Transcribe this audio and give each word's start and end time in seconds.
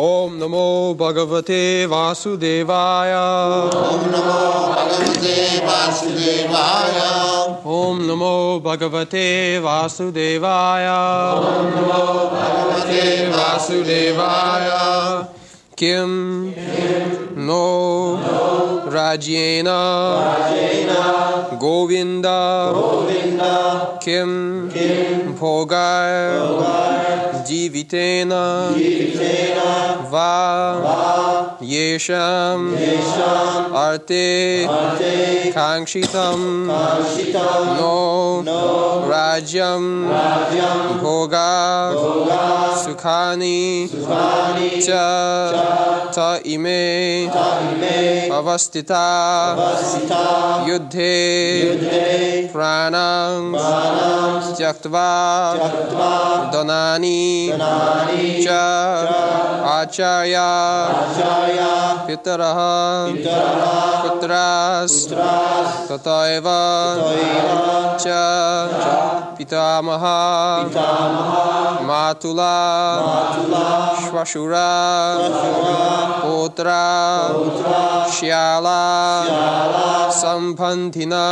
ॐ 0.00 0.30
नमो 0.32 0.94
भगवते 1.00 1.86
वासुदेवाय। 1.86 3.12
ॐ 3.12 4.00
नमो 4.06 4.68
भगवते 4.68 5.58
वासुदेवाय। 5.64 7.00
ॐ 7.66 7.98
नमो 8.02 8.62
भगवते 8.64 9.58
वासुदेवाय। 9.58 10.86
भगवते 12.30 13.28
वासुदेवाय। 13.28 14.68
किं 15.78 16.08
नो 17.46 17.64
राज्येन 18.90 19.66
गोविन्द। 21.54 22.24
किं 24.04 24.28
भोगाय। 25.34 26.38
divitena, 27.48 28.70
divitena. 28.76 30.04
Va, 30.10 30.80
va. 30.84 31.57
येषाम् 31.70 32.66
अर्थे 33.78 34.28
काङ्क्षितं 35.56 36.40
नो 37.78 37.96
राज्यं 39.10 39.84
भोगा 41.02 41.50
सुखानि 42.84 43.88
च 44.86 44.88
अवस्थिता 48.38 49.04
युद्धे 50.68 51.14
प्राणां 52.52 53.42
त्यक्त्वा 54.56 55.08
दनानि 56.54 57.20
च 58.46 58.58
आचार्य 59.68 60.36
पितरः 62.07 62.59
पुत्रास् 64.03 64.97
तथैव 65.89 66.47
च 68.03 68.05
पितामहा 69.37 70.17
मातुला 71.89 72.53
श्वशुरा 74.05 74.69
पुत्रा 76.23 76.81
श्याला 78.17 78.81
सम्बन्धिना 80.21 81.25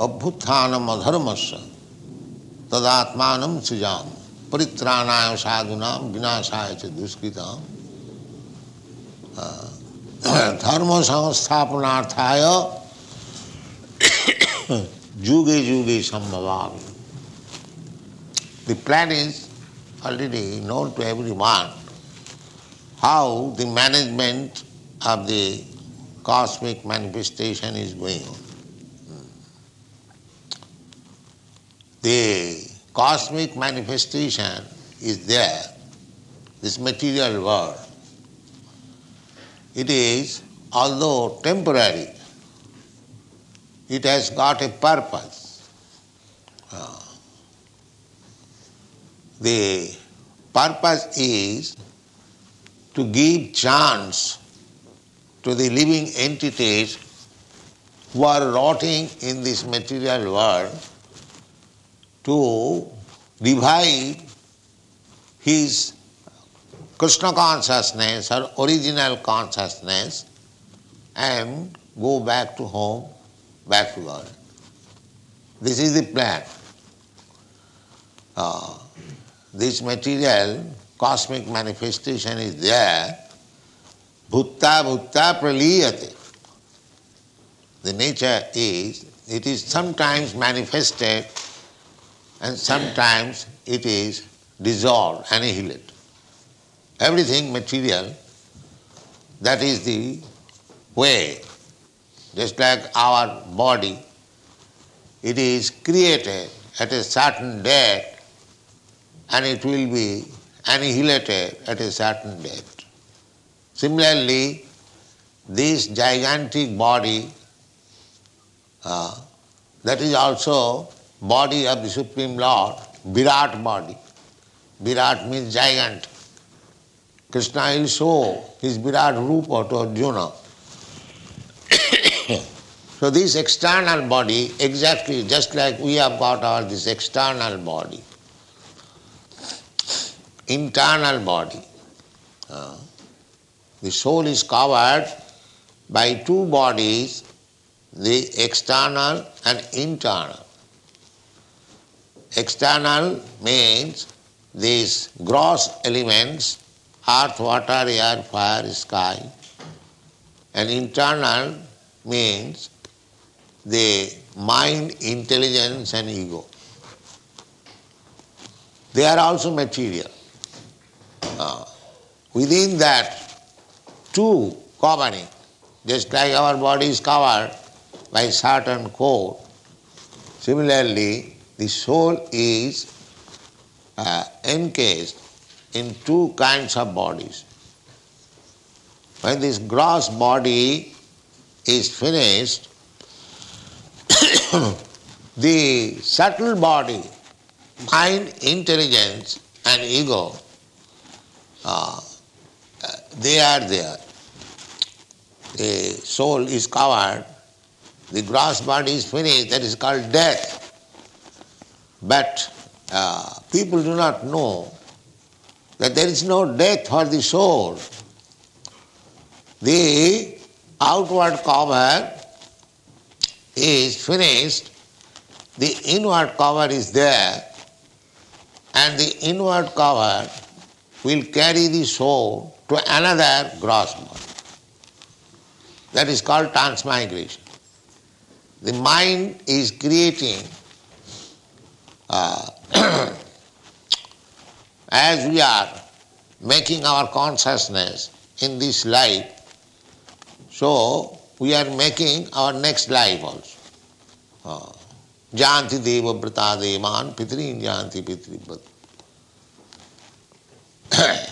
अभ्युत्थानम 0.00 0.88
अधर्मस्य 0.92 1.56
तदात्मानं 2.72 3.58
सृजाम 3.66 4.10
परित्राणाय 4.52 5.36
साधुनां 5.36 5.98
विनाशाय 6.12 6.74
च 6.82 6.86
दुष्कृताम 6.98 7.75
धर्म 10.63 11.01
संस्थापनार्थाय 11.01 12.41
जुगे 15.25 15.59
जुगे 15.65 16.01
संभवामि 16.03 16.89
The 18.67 18.75
plan 18.75 19.11
is 19.11 19.49
already 20.05 20.61
known 20.61 20.93
to 20.95 21.03
everyone 21.03 21.71
how 23.01 23.53
the 23.57 23.65
management 23.65 24.63
of 25.05 25.27
the 25.27 25.63
cosmic 26.23 26.85
manifestation 26.85 27.75
is 27.75 27.95
going 27.95 28.21
on. 28.21 28.37
The 32.03 32.69
cosmic 32.93 33.57
manifestation 33.57 34.63
is 35.01 35.25
there, 35.25 35.63
this 36.61 36.79
material 36.79 37.43
world. 37.43 37.77
It 39.76 39.90
is, 39.90 40.42
although 40.72 41.38
temporary, 41.42 42.08
it 43.90 44.04
has 44.04 44.30
got 44.30 44.62
a 44.62 44.70
purpose. 44.70 45.68
Uh, 46.72 46.98
the 49.38 49.94
purpose 50.54 51.18
is 51.18 51.76
to 52.94 53.04
give 53.04 53.52
chance 53.52 54.38
to 55.42 55.54
the 55.54 55.68
living 55.68 56.08
entities 56.16 56.98
who 58.14 58.24
are 58.24 58.50
rotting 58.50 59.10
in 59.20 59.42
this 59.42 59.66
material 59.66 60.32
world 60.32 60.88
to 62.24 62.90
revive 63.42 64.16
his 65.40 65.92
Krishna 66.98 67.32
consciousness 67.32 68.30
or 68.30 68.50
original 68.58 69.18
consciousness 69.18 70.24
and 71.14 71.76
go 72.00 72.20
back 72.20 72.56
to 72.56 72.64
home, 72.64 73.10
back 73.68 73.94
to 73.94 74.00
God. 74.00 74.26
This 75.60 75.78
is 75.78 75.94
the 75.94 76.10
plan. 76.10 76.42
Uh, 78.34 78.78
this 79.52 79.82
material 79.82 80.64
cosmic 80.98 81.46
manifestation 81.46 82.38
is 82.38 82.60
there. 82.60 83.18
Bhutta 84.30 84.82
bhutta 84.82 85.38
praliyate. 85.38 86.14
The 87.82 87.92
nature 87.92 88.42
is, 88.54 89.04
it 89.28 89.46
is 89.46 89.64
sometimes 89.64 90.34
manifested 90.34 91.26
and 92.40 92.56
sometimes 92.56 93.46
it 93.66 93.84
is 93.84 94.26
dissolved, 94.60 95.26
annihilated. 95.30 95.92
Everything 97.00 97.52
material, 97.52 98.14
that 99.40 99.62
is 99.62 99.84
the 99.84 100.18
way. 100.94 101.40
Just 102.34 102.58
like 102.58 102.84
our 102.94 103.42
body, 103.54 103.98
it 105.22 105.38
is 105.38 105.70
created 105.70 106.48
at 106.80 106.92
a 106.92 107.02
certain 107.02 107.62
date 107.62 108.16
and 109.30 109.44
it 109.44 109.64
will 109.64 109.90
be 109.92 110.24
annihilated 110.66 111.56
at 111.66 111.80
a 111.80 111.90
certain 111.90 112.42
date. 112.42 112.84
Similarly, 113.74 114.64
this 115.48 115.86
gigantic 115.88 116.76
body, 116.76 117.30
uh, 118.84 119.20
that 119.84 120.00
is 120.00 120.14
also 120.14 120.88
body 121.20 121.66
of 121.66 121.82
the 121.82 121.88
Supreme 121.88 122.36
Lord, 122.36 122.76
Virat 123.04 123.62
body. 123.62 123.96
Virat 124.80 125.28
means 125.28 125.54
giant. 125.54 126.08
Krishna 127.36 127.76
will 127.76 127.86
show 127.86 128.44
his 128.62 128.78
Virat 128.78 129.14
Rupa 129.14 129.68
to 129.68 129.76
Arjuna. 129.76 130.32
so 132.98 133.10
this 133.10 133.34
external 133.34 134.08
body, 134.08 134.52
exactly 134.58 135.22
just 135.22 135.54
like 135.54 135.78
we 135.78 135.96
have 135.96 136.18
got 136.18 136.42
our 136.42 136.64
this 136.64 136.86
external 136.86 137.58
body, 137.58 138.02
internal 140.46 141.22
body. 141.26 141.60
Uh, 142.48 142.78
the 143.82 143.90
soul 143.90 144.26
is 144.26 144.42
covered 144.42 145.06
by 145.90 146.14
two 146.14 146.46
bodies, 146.46 147.22
the 147.92 148.30
external 148.42 149.26
and 149.44 149.62
internal. 149.74 150.40
External 152.34 153.20
means 153.42 154.06
these 154.54 155.10
gross 155.22 155.68
elements 155.84 156.62
earth, 157.08 157.38
water, 157.40 157.84
air, 157.86 158.22
fire, 158.22 158.68
sky. 158.70 159.22
And 160.54 160.70
internal 160.70 161.54
means 162.04 162.70
the 163.64 164.12
mind, 164.36 164.96
intelligence, 165.00 165.94
and 165.94 166.08
ego. 166.08 166.44
They 168.92 169.04
are 169.04 169.18
also 169.18 169.54
material. 169.54 170.10
Uh, 171.38 171.64
within 172.32 172.78
that, 172.78 173.42
two 174.12 174.56
covering, 174.80 175.26
just 175.84 176.12
like 176.12 176.32
our 176.32 176.56
body 176.56 176.86
is 176.86 177.00
covered 177.00 177.54
by 178.12 178.30
certain 178.30 178.88
coat, 178.90 179.38
similarly, 180.40 181.36
the 181.58 181.68
soul 181.68 182.28
is 182.32 182.92
uh, 183.98 184.24
encased 184.44 185.25
in 185.76 185.94
two 186.04 186.32
kinds 186.36 186.76
of 186.76 186.94
bodies. 186.94 187.44
When 189.20 189.40
this 189.40 189.58
gross 189.58 190.08
body 190.08 190.94
is 191.66 191.94
finished, 191.98 192.68
the 195.36 195.96
subtle 196.00 196.56
body, 196.56 197.02
mind, 197.92 198.34
intelligence, 198.42 199.40
and 199.66 199.82
ego, 199.82 200.34
uh, 201.64 202.00
they 203.18 203.40
are 203.40 203.60
there. 203.60 203.96
The 205.56 205.98
soul 206.16 206.46
is 206.46 206.66
covered, 206.66 207.24
the 208.12 208.22
gross 208.22 208.60
body 208.60 208.92
is 208.92 209.10
finished, 209.10 209.50
that 209.50 209.62
is 209.62 209.74
called 209.74 210.12
death. 210.12 210.62
But 212.02 212.52
uh, 212.92 213.40
people 213.50 213.82
do 213.82 213.96
not 213.96 214.24
know 214.24 214.75
that 215.78 215.94
there 215.94 216.06
is 216.06 216.22
no 216.24 216.56
death 216.56 216.88
for 216.88 217.04
the 217.04 217.20
soul. 217.22 217.78
The 219.60 220.38
outward 220.80 221.38
cover 221.44 222.12
is 223.54 224.04
finished, 224.04 224.70
the 225.58 225.76
inward 225.84 226.34
cover 226.36 226.72
is 226.72 226.92
there, 226.92 227.42
and 228.74 228.98
the 228.98 229.16
inward 229.22 229.66
cover 229.74 230.28
will 231.04 231.22
carry 231.24 231.68
the 231.68 231.84
soul 231.84 232.58
to 232.68 232.78
another 232.88 233.50
gross 233.60 233.94
body. 233.94 234.20
That 235.92 236.08
is 236.08 236.20
called 236.20 236.52
transmigration. 236.52 237.42
The 238.60 238.72
mind 238.74 239.42
is 239.46 239.70
creating 239.70 240.42
uh, 242.10 242.50
as 244.96 245.28
we 245.28 245.40
are 245.42 245.68
making 246.40 246.84
our 246.86 247.06
consciousness 247.08 248.10
in 248.40 248.58
this 248.58 248.86
life, 248.86 249.28
so 250.50 251.18
we 251.38 251.54
are 251.54 251.68
making 251.76 252.26
our 252.32 252.54
next 252.54 252.88
life 252.88 253.22
also. 253.22 253.58
Uh, 254.42 254.72
janti 255.34 255.82
deva 255.84 256.14
brata 256.14 256.56
devan 256.62 257.14
pitrin 257.14 257.60
janti 257.60 258.00
pitri 258.08 258.38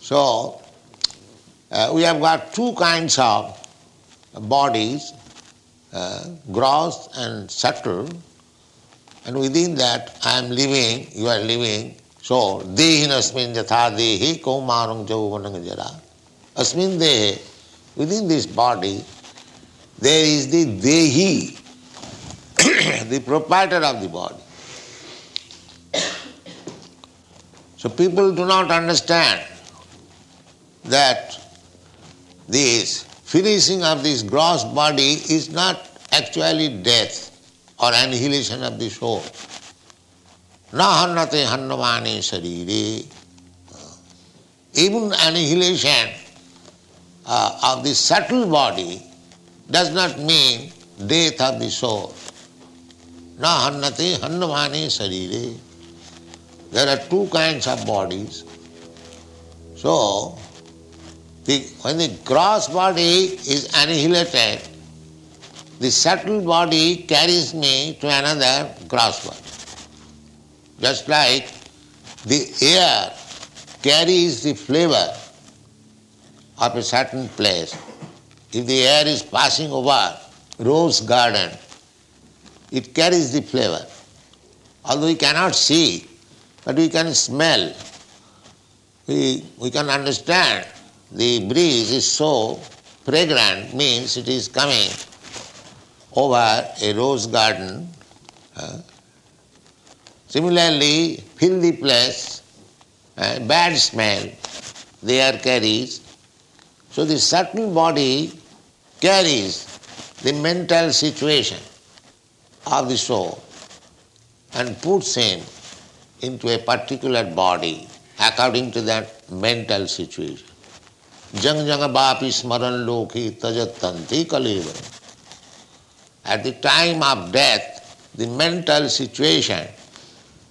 So, 0.00 0.60
uh, 1.70 1.90
we 1.94 2.02
have 2.02 2.18
got 2.20 2.54
two 2.54 2.72
kinds 2.74 3.18
of 3.18 3.60
bodies, 4.48 5.12
uh, 5.92 6.30
gross 6.50 7.08
and 7.16 7.50
subtle, 7.50 8.08
and 9.26 9.38
within 9.38 9.74
that 9.74 10.16
I 10.24 10.38
am 10.38 10.48
living, 10.50 11.08
you 11.12 11.28
are 11.28 11.40
living 11.40 11.96
so, 12.24 12.60
dehin 12.76 13.10
asmin 13.10 13.54
yatha 13.54 13.92
dehi 13.94 14.40
kaumarang 14.40 15.06
jauvanang 15.06 15.62
jara. 15.62 15.90
Asmin 16.56 16.98
dehe, 16.98 17.38
within 17.96 18.26
this 18.26 18.46
body, 18.46 19.04
there 19.98 20.24
is 20.24 20.48
the 20.50 20.64
dehi, 20.64 21.60
the 23.10 23.20
proprietor 23.20 23.84
of 23.84 24.00
the 24.00 24.08
body. 24.08 24.40
So 27.76 27.90
people 27.90 28.34
do 28.34 28.46
not 28.46 28.70
understand 28.70 29.46
that 30.84 31.38
this 32.48 33.02
finishing 33.02 33.84
of 33.84 34.02
this 34.02 34.22
gross 34.22 34.64
body 34.64 35.20
is 35.28 35.50
not 35.50 35.90
actually 36.10 36.70
death 36.82 37.30
or 37.78 37.90
annihilation 37.92 38.62
of 38.62 38.78
the 38.78 38.88
soul. 38.88 39.22
न 40.74 40.80
हन्नते 40.80 41.44
हन्नमाने 41.46 42.20
sharire. 42.20 43.06
Even 44.74 45.12
annihilation 45.20 46.08
uh, 47.26 47.60
of 47.62 47.84
the 47.84 47.94
subtle 47.94 48.46
body 48.50 49.00
does 49.70 49.94
not 49.94 50.18
mean 50.18 50.72
death 51.06 51.40
of 51.40 51.60
the 51.60 51.70
soul. 51.70 52.12
Na 53.38 53.70
hannate 53.70 54.18
hannamane 54.18 54.86
sharire. 54.86 55.56
There 56.72 56.88
are 56.88 57.00
two 57.08 57.28
kinds 57.32 57.68
of 57.68 57.86
bodies. 57.86 58.42
The, 61.44 61.60
when 61.82 61.98
the 61.98 62.08
gross 62.24 62.68
body 62.68 63.38
is 63.54 63.70
annihilated, 63.76 64.66
the 65.78 65.90
subtle 65.90 66.40
body 66.40 66.96
carries 66.96 67.54
me 67.54 67.96
to 68.00 68.08
another 68.08 68.74
gross 68.88 69.24
body. 69.24 69.53
Just 70.80 71.08
like 71.08 71.48
the 72.24 72.52
air 72.62 73.12
carries 73.82 74.42
the 74.42 74.54
flavor 74.54 75.14
of 76.58 76.76
a 76.76 76.82
certain 76.82 77.28
place. 77.30 77.74
If 78.52 78.66
the 78.66 78.82
air 78.82 79.06
is 79.06 79.22
passing 79.22 79.70
over 79.70 80.16
rose 80.58 81.00
garden, 81.00 81.50
it 82.70 82.94
carries 82.94 83.32
the 83.32 83.42
flavor. 83.42 83.84
Although 84.84 85.06
we 85.06 85.14
cannot 85.16 85.54
see, 85.54 86.06
but 86.64 86.76
we 86.76 86.88
can 86.88 87.12
smell. 87.14 87.72
we, 89.06 89.44
we 89.58 89.70
can 89.70 89.90
understand 89.90 90.66
the 91.12 91.46
breeze 91.48 91.90
is 91.90 92.10
so 92.10 92.56
fragrant 93.04 93.74
means 93.74 94.16
it 94.16 94.28
is 94.28 94.48
coming 94.48 94.90
over 96.14 96.66
a 96.82 96.92
rose 96.94 97.26
garden. 97.26 97.88
Uh, 98.56 98.78
similarly, 100.34 101.22
filthy 101.36 101.70
place, 101.70 102.42
uh, 103.16 103.38
bad 103.50 103.76
smell, 103.78 104.24
there 105.00 105.34
carries. 105.38 106.00
So 106.90 107.04
the 107.04 107.18
subtle 107.18 107.72
body 107.72 108.32
carries 109.00 109.54
the 110.24 110.32
mental 110.32 110.92
situation 110.92 111.60
of 112.66 112.88
the 112.88 112.96
soul 112.96 113.40
and 114.54 114.76
puts 114.82 115.14
him 115.14 115.40
into 116.22 116.48
a 116.52 116.58
particular 116.58 117.22
body 117.22 117.88
according 118.18 118.72
to 118.72 118.80
that 118.90 119.30
mental 119.30 119.86
situation. 119.86 120.48
Jang 121.34 121.64
jang 121.70 121.86
bapi 121.94 122.34
smaran 122.40 122.84
loki 122.90 123.30
tajatanti 123.30 124.26
kaleva. 124.26 124.74
At 126.24 126.42
the 126.42 126.52
time 126.52 127.02
of 127.04 127.30
death, 127.30 128.12
the 128.16 128.26
mental 128.26 128.88
situation 128.88 129.68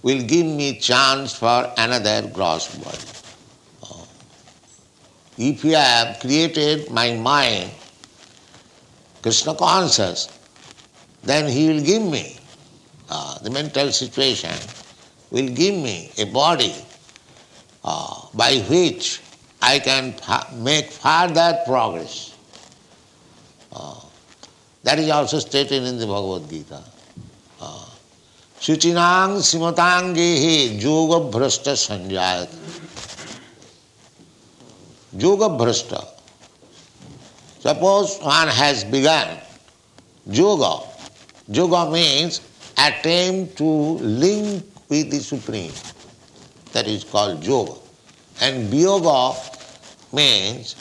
will 0.04 0.22
give 0.22 0.46
me 0.46 0.78
chance 0.80 1.34
for 1.34 1.72
another 1.78 2.28
gross 2.28 2.76
body. 2.76 2.98
Oh. 3.84 4.08
If 5.38 5.64
you 5.64 5.76
have 5.76 6.20
created 6.20 6.92
my 6.92 7.14
mind, 7.14 7.72
Krishna 9.22 9.56
conscious, 9.56 10.28
then 11.24 11.50
he 11.50 11.70
will 11.70 11.82
give 11.82 12.04
me 12.04 12.38
uh, 13.10 13.40
the 13.40 13.50
mental 13.50 13.92
situation, 13.92 14.54
will 15.32 15.48
give 15.48 15.76
me 15.76 16.12
a 16.18 16.26
body 16.26 16.76
uh, 17.86 18.28
by 18.34 18.58
which 18.70 19.22
I 19.62 19.80
can 19.80 20.14
make 20.62 20.92
further 20.92 21.60
progress. 21.66 22.36
Uh, 23.72 24.00
that 24.84 25.00
is 25.00 25.10
also 25.10 25.40
stated 25.40 25.84
in 25.84 25.98
the 25.98 26.06
Bhagavad 26.06 26.50
Gita. 26.50 26.84
शुचिनांग 28.64 29.40
सीमतांगे 29.42 30.26
ही 30.34 30.68
जोग 30.80 31.32
भ्रष्ट 31.32 31.70
संजाय 31.70 32.46
जोग 35.14 35.44
भ्रष्ट 35.58 35.94
suppose 37.64 38.12
one 38.24 38.50
has 38.60 38.86
begun 38.92 39.36
जोग 40.34 40.64
जोग 41.56 41.76
means 41.92 42.40
attempt 42.80 43.44
to 43.58 43.72
link 44.02 44.80
with 44.92 45.14
the 45.14 45.22
Supreme 45.22 45.72
that 46.74 46.88
is 46.88 47.04
called 47.12 47.40
जोग 47.46 48.44
and 48.44 48.70
बियोग 48.70 49.08
means 50.16 50.76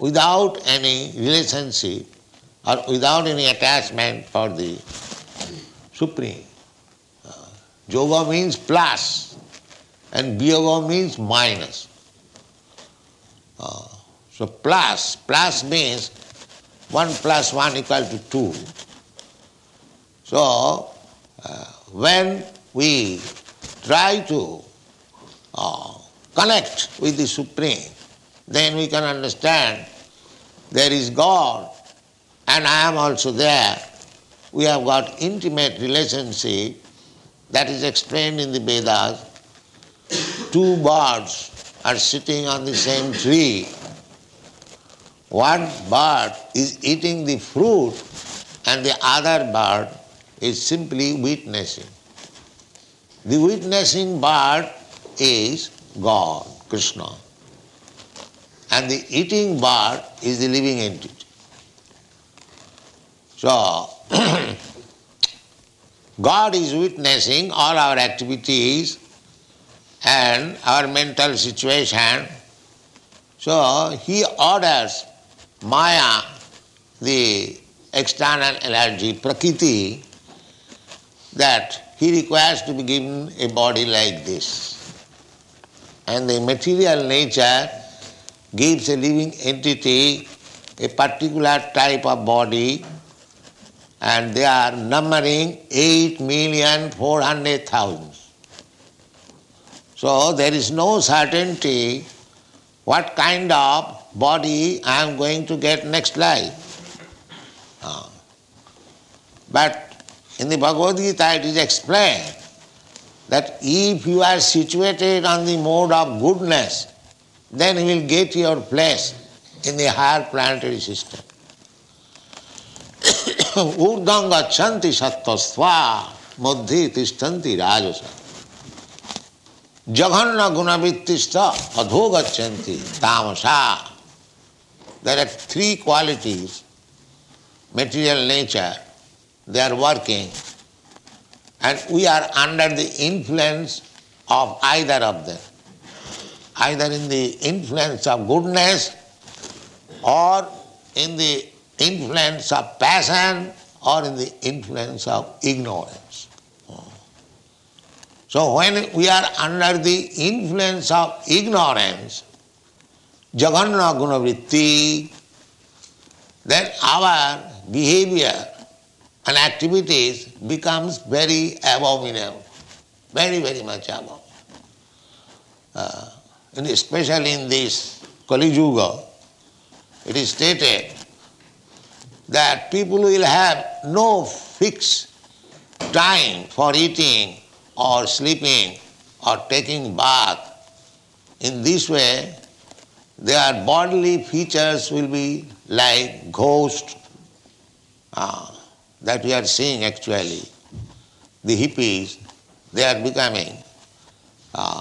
without 0.00 0.58
any 0.68 0.96
relationship 1.16 2.68
or 2.68 2.84
without 2.88 3.26
any 3.26 3.44
attachment 3.46 4.26
for 4.32 4.48
the 4.52 4.76
Supreme. 5.98 6.44
Uh, 7.26 7.50
yoga 7.88 8.30
means 8.30 8.54
plus 8.54 9.34
and 10.12 10.40
biyoga 10.40 10.88
means 10.88 11.18
minus. 11.18 11.88
Uh, 13.58 13.88
so 14.30 14.46
plus, 14.46 15.16
plus 15.16 15.64
means 15.64 16.10
1 16.90 17.08
plus 17.18 17.52
1 17.52 17.76
equal 17.78 18.04
to 18.06 18.18
2. 18.30 18.54
So 20.22 20.94
uh, 21.42 21.64
when 21.90 22.44
we 22.74 23.20
try 23.82 24.20
to 24.28 24.62
connect 26.38 27.00
with 27.00 27.16
the 27.16 27.26
Supreme, 27.26 27.90
then 28.46 28.76
we 28.76 28.86
can 28.86 29.02
understand 29.02 29.84
there 30.70 30.92
is 30.92 31.10
God 31.10 31.68
and 32.46 32.64
I 32.64 32.86
am 32.86 32.96
also 32.96 33.32
there. 33.32 33.82
We 34.52 34.64
have 34.64 34.84
got 34.84 35.20
intimate 35.20 35.80
relationship 35.80 36.82
that 37.50 37.68
is 37.68 37.82
explained 37.82 38.40
in 38.40 38.52
the 38.52 38.60
Vedas. 38.60 39.24
Two 40.50 40.76
birds 40.82 41.74
are 41.84 41.96
sitting 41.96 42.46
on 42.46 42.64
the 42.64 42.74
same 42.74 43.12
tree. 43.12 43.68
One 45.28 45.68
bird 45.90 46.32
is 46.54 46.82
eating 46.82 47.24
the 47.24 47.38
fruit 47.38 47.94
and 48.66 48.84
the 48.84 48.96
other 49.02 49.50
bird 49.52 49.88
is 50.40 50.64
simply 50.64 51.20
witnessing. 51.20 51.86
The 53.24 53.38
witnessing 53.38 54.20
bird 54.20 54.70
is 55.18 55.70
God, 56.00 56.46
Krishna. 56.68 57.08
And 58.70 58.90
the 58.90 59.04
eating 59.08 59.60
bird 59.60 60.02
is 60.22 60.40
the 60.40 60.48
living 60.48 60.80
entity. 60.80 61.26
So, 63.36 63.90
God 66.20 66.54
is 66.54 66.74
witnessing 66.74 67.50
all 67.50 67.76
our 67.76 67.96
activities 67.96 68.98
and 70.04 70.56
our 70.64 70.86
mental 70.86 71.36
situation. 71.36 72.26
So, 73.38 73.98
He 74.02 74.24
orders 74.38 75.04
Maya, 75.64 76.22
the 77.00 77.58
external 77.92 78.56
energy, 78.62 79.12
Prakriti, 79.14 80.02
that 81.34 81.94
He 81.98 82.22
requires 82.22 82.62
to 82.62 82.72
be 82.74 82.82
given 82.82 83.32
a 83.38 83.48
body 83.52 83.84
like 83.84 84.24
this. 84.24 84.76
And 86.06 86.28
the 86.28 86.40
material 86.40 87.04
nature 87.04 87.68
gives 88.56 88.88
a 88.88 88.96
living 88.96 89.34
entity 89.42 90.26
a 90.80 90.88
particular 90.88 91.62
type 91.74 92.06
of 92.06 92.24
body 92.24 92.84
and 94.00 94.34
they 94.34 94.44
are 94.44 94.72
numbering 94.72 95.58
8 95.70 96.20
million 96.20 96.90
400,000. 96.92 98.12
So 99.96 100.32
there 100.32 100.52
is 100.54 100.70
no 100.70 101.00
certainty 101.00 102.04
what 102.84 103.16
kind 103.16 103.52
of 103.52 104.02
body 104.14 104.82
I 104.84 105.02
am 105.02 105.16
going 105.16 105.44
to 105.46 105.56
get 105.56 105.86
next 105.86 106.16
life. 106.16 106.64
Uh, 107.82 108.08
but 109.50 110.04
in 110.38 110.48
the 110.48 110.56
Bhagavad 110.56 110.96
Gita 110.96 111.34
it 111.34 111.44
is 111.44 111.56
explained 111.56 112.34
that 113.28 113.58
if 113.60 114.06
you 114.06 114.22
are 114.22 114.40
situated 114.40 115.24
on 115.24 115.44
the 115.44 115.56
mode 115.56 115.92
of 115.92 116.20
goodness, 116.20 116.86
then 117.50 117.76
you 117.76 117.96
will 117.96 118.08
get 118.08 118.34
your 118.34 118.56
place 118.56 119.14
in 119.64 119.76
the 119.76 119.86
higher 119.86 120.24
planetary 120.30 120.80
system. 120.80 121.20
ऊर्दंग 123.58 124.32
अच्छा 124.32 124.68
मध्य 126.40 127.04
ठंडी 127.20 127.54
राज 127.56 127.84
जघन्य 129.86 130.48
गुणवृत्तिष्ठ 130.54 131.36
अधो 131.36 132.08
गति 132.10 132.76
तामसा। 133.02 133.58
There 135.04 135.18
are 135.18 135.28
three 135.50 135.74
quality 135.84 136.34
material 137.72 138.26
nature 138.28 138.72
they 139.48 139.60
are 139.60 139.72
working 139.82 140.28
and 141.64 141.78
we 141.90 142.04
are 142.14 142.22
under 142.22 142.72
the 142.76 142.88
influence 143.08 143.80
of 144.28 144.66
either 144.66 145.02
of 145.02 145.16
them 145.26 145.42
either 146.64 146.92
in 146.92 147.08
the 147.08 147.12
influence 147.52 148.08
of 148.08 148.20
goodness 148.28 148.90
or 150.06 150.52
in 151.04 151.16
the 151.16 151.20
influence 151.78 152.52
of 152.52 152.78
passion 152.78 153.52
or 153.86 154.04
in 154.04 154.16
the 154.16 154.32
influence 154.42 155.06
of 155.06 155.38
ignorance. 155.42 156.28
So 158.28 158.54
when 158.54 158.92
we 158.92 159.08
are 159.08 159.24
under 159.38 159.78
the 159.78 160.10
influence 160.16 160.90
of 160.90 161.24
ignorance, 161.26 162.24
Jaganna 163.32 163.96
Gunavritti, 163.96 165.10
then 166.44 166.70
our 166.82 167.40
behavior 167.70 168.36
and 169.26 169.36
activities 169.36 170.26
becomes 170.44 170.98
very 170.98 171.56
abominable, 171.64 172.44
very, 173.12 173.40
very 173.40 173.62
much 173.62 173.88
abominable. 173.88 174.22
Uh, 175.74 176.10
especially 176.56 177.32
in 177.32 177.48
this 177.48 178.04
Kali 178.26 178.48
Yuga, 178.48 179.04
it 180.04 180.16
is 180.16 180.30
stated 180.30 180.92
that 182.28 182.70
people 182.70 182.98
will 182.98 183.24
have 183.24 183.64
no 183.86 184.24
fixed 184.24 185.12
time 185.92 186.44
for 186.48 186.74
eating 186.74 187.36
or 187.76 188.06
sleeping 188.06 188.78
or 189.26 189.36
taking 189.48 189.96
bath. 189.96 190.44
In 191.40 191.62
this 191.62 191.88
way, 191.88 192.36
their 193.18 193.64
bodily 193.64 194.22
features 194.22 194.90
will 194.90 195.08
be 195.08 195.46
like 195.68 196.30
ghosts 196.30 196.96
uh, 198.12 198.50
that 199.02 199.24
we 199.24 199.32
are 199.32 199.44
seeing 199.44 199.84
actually. 199.84 200.42
The 201.44 201.56
hippies, 201.56 202.18
they 202.72 202.84
are 202.84 203.00
becoming 203.02 203.56
uh, 204.54 204.80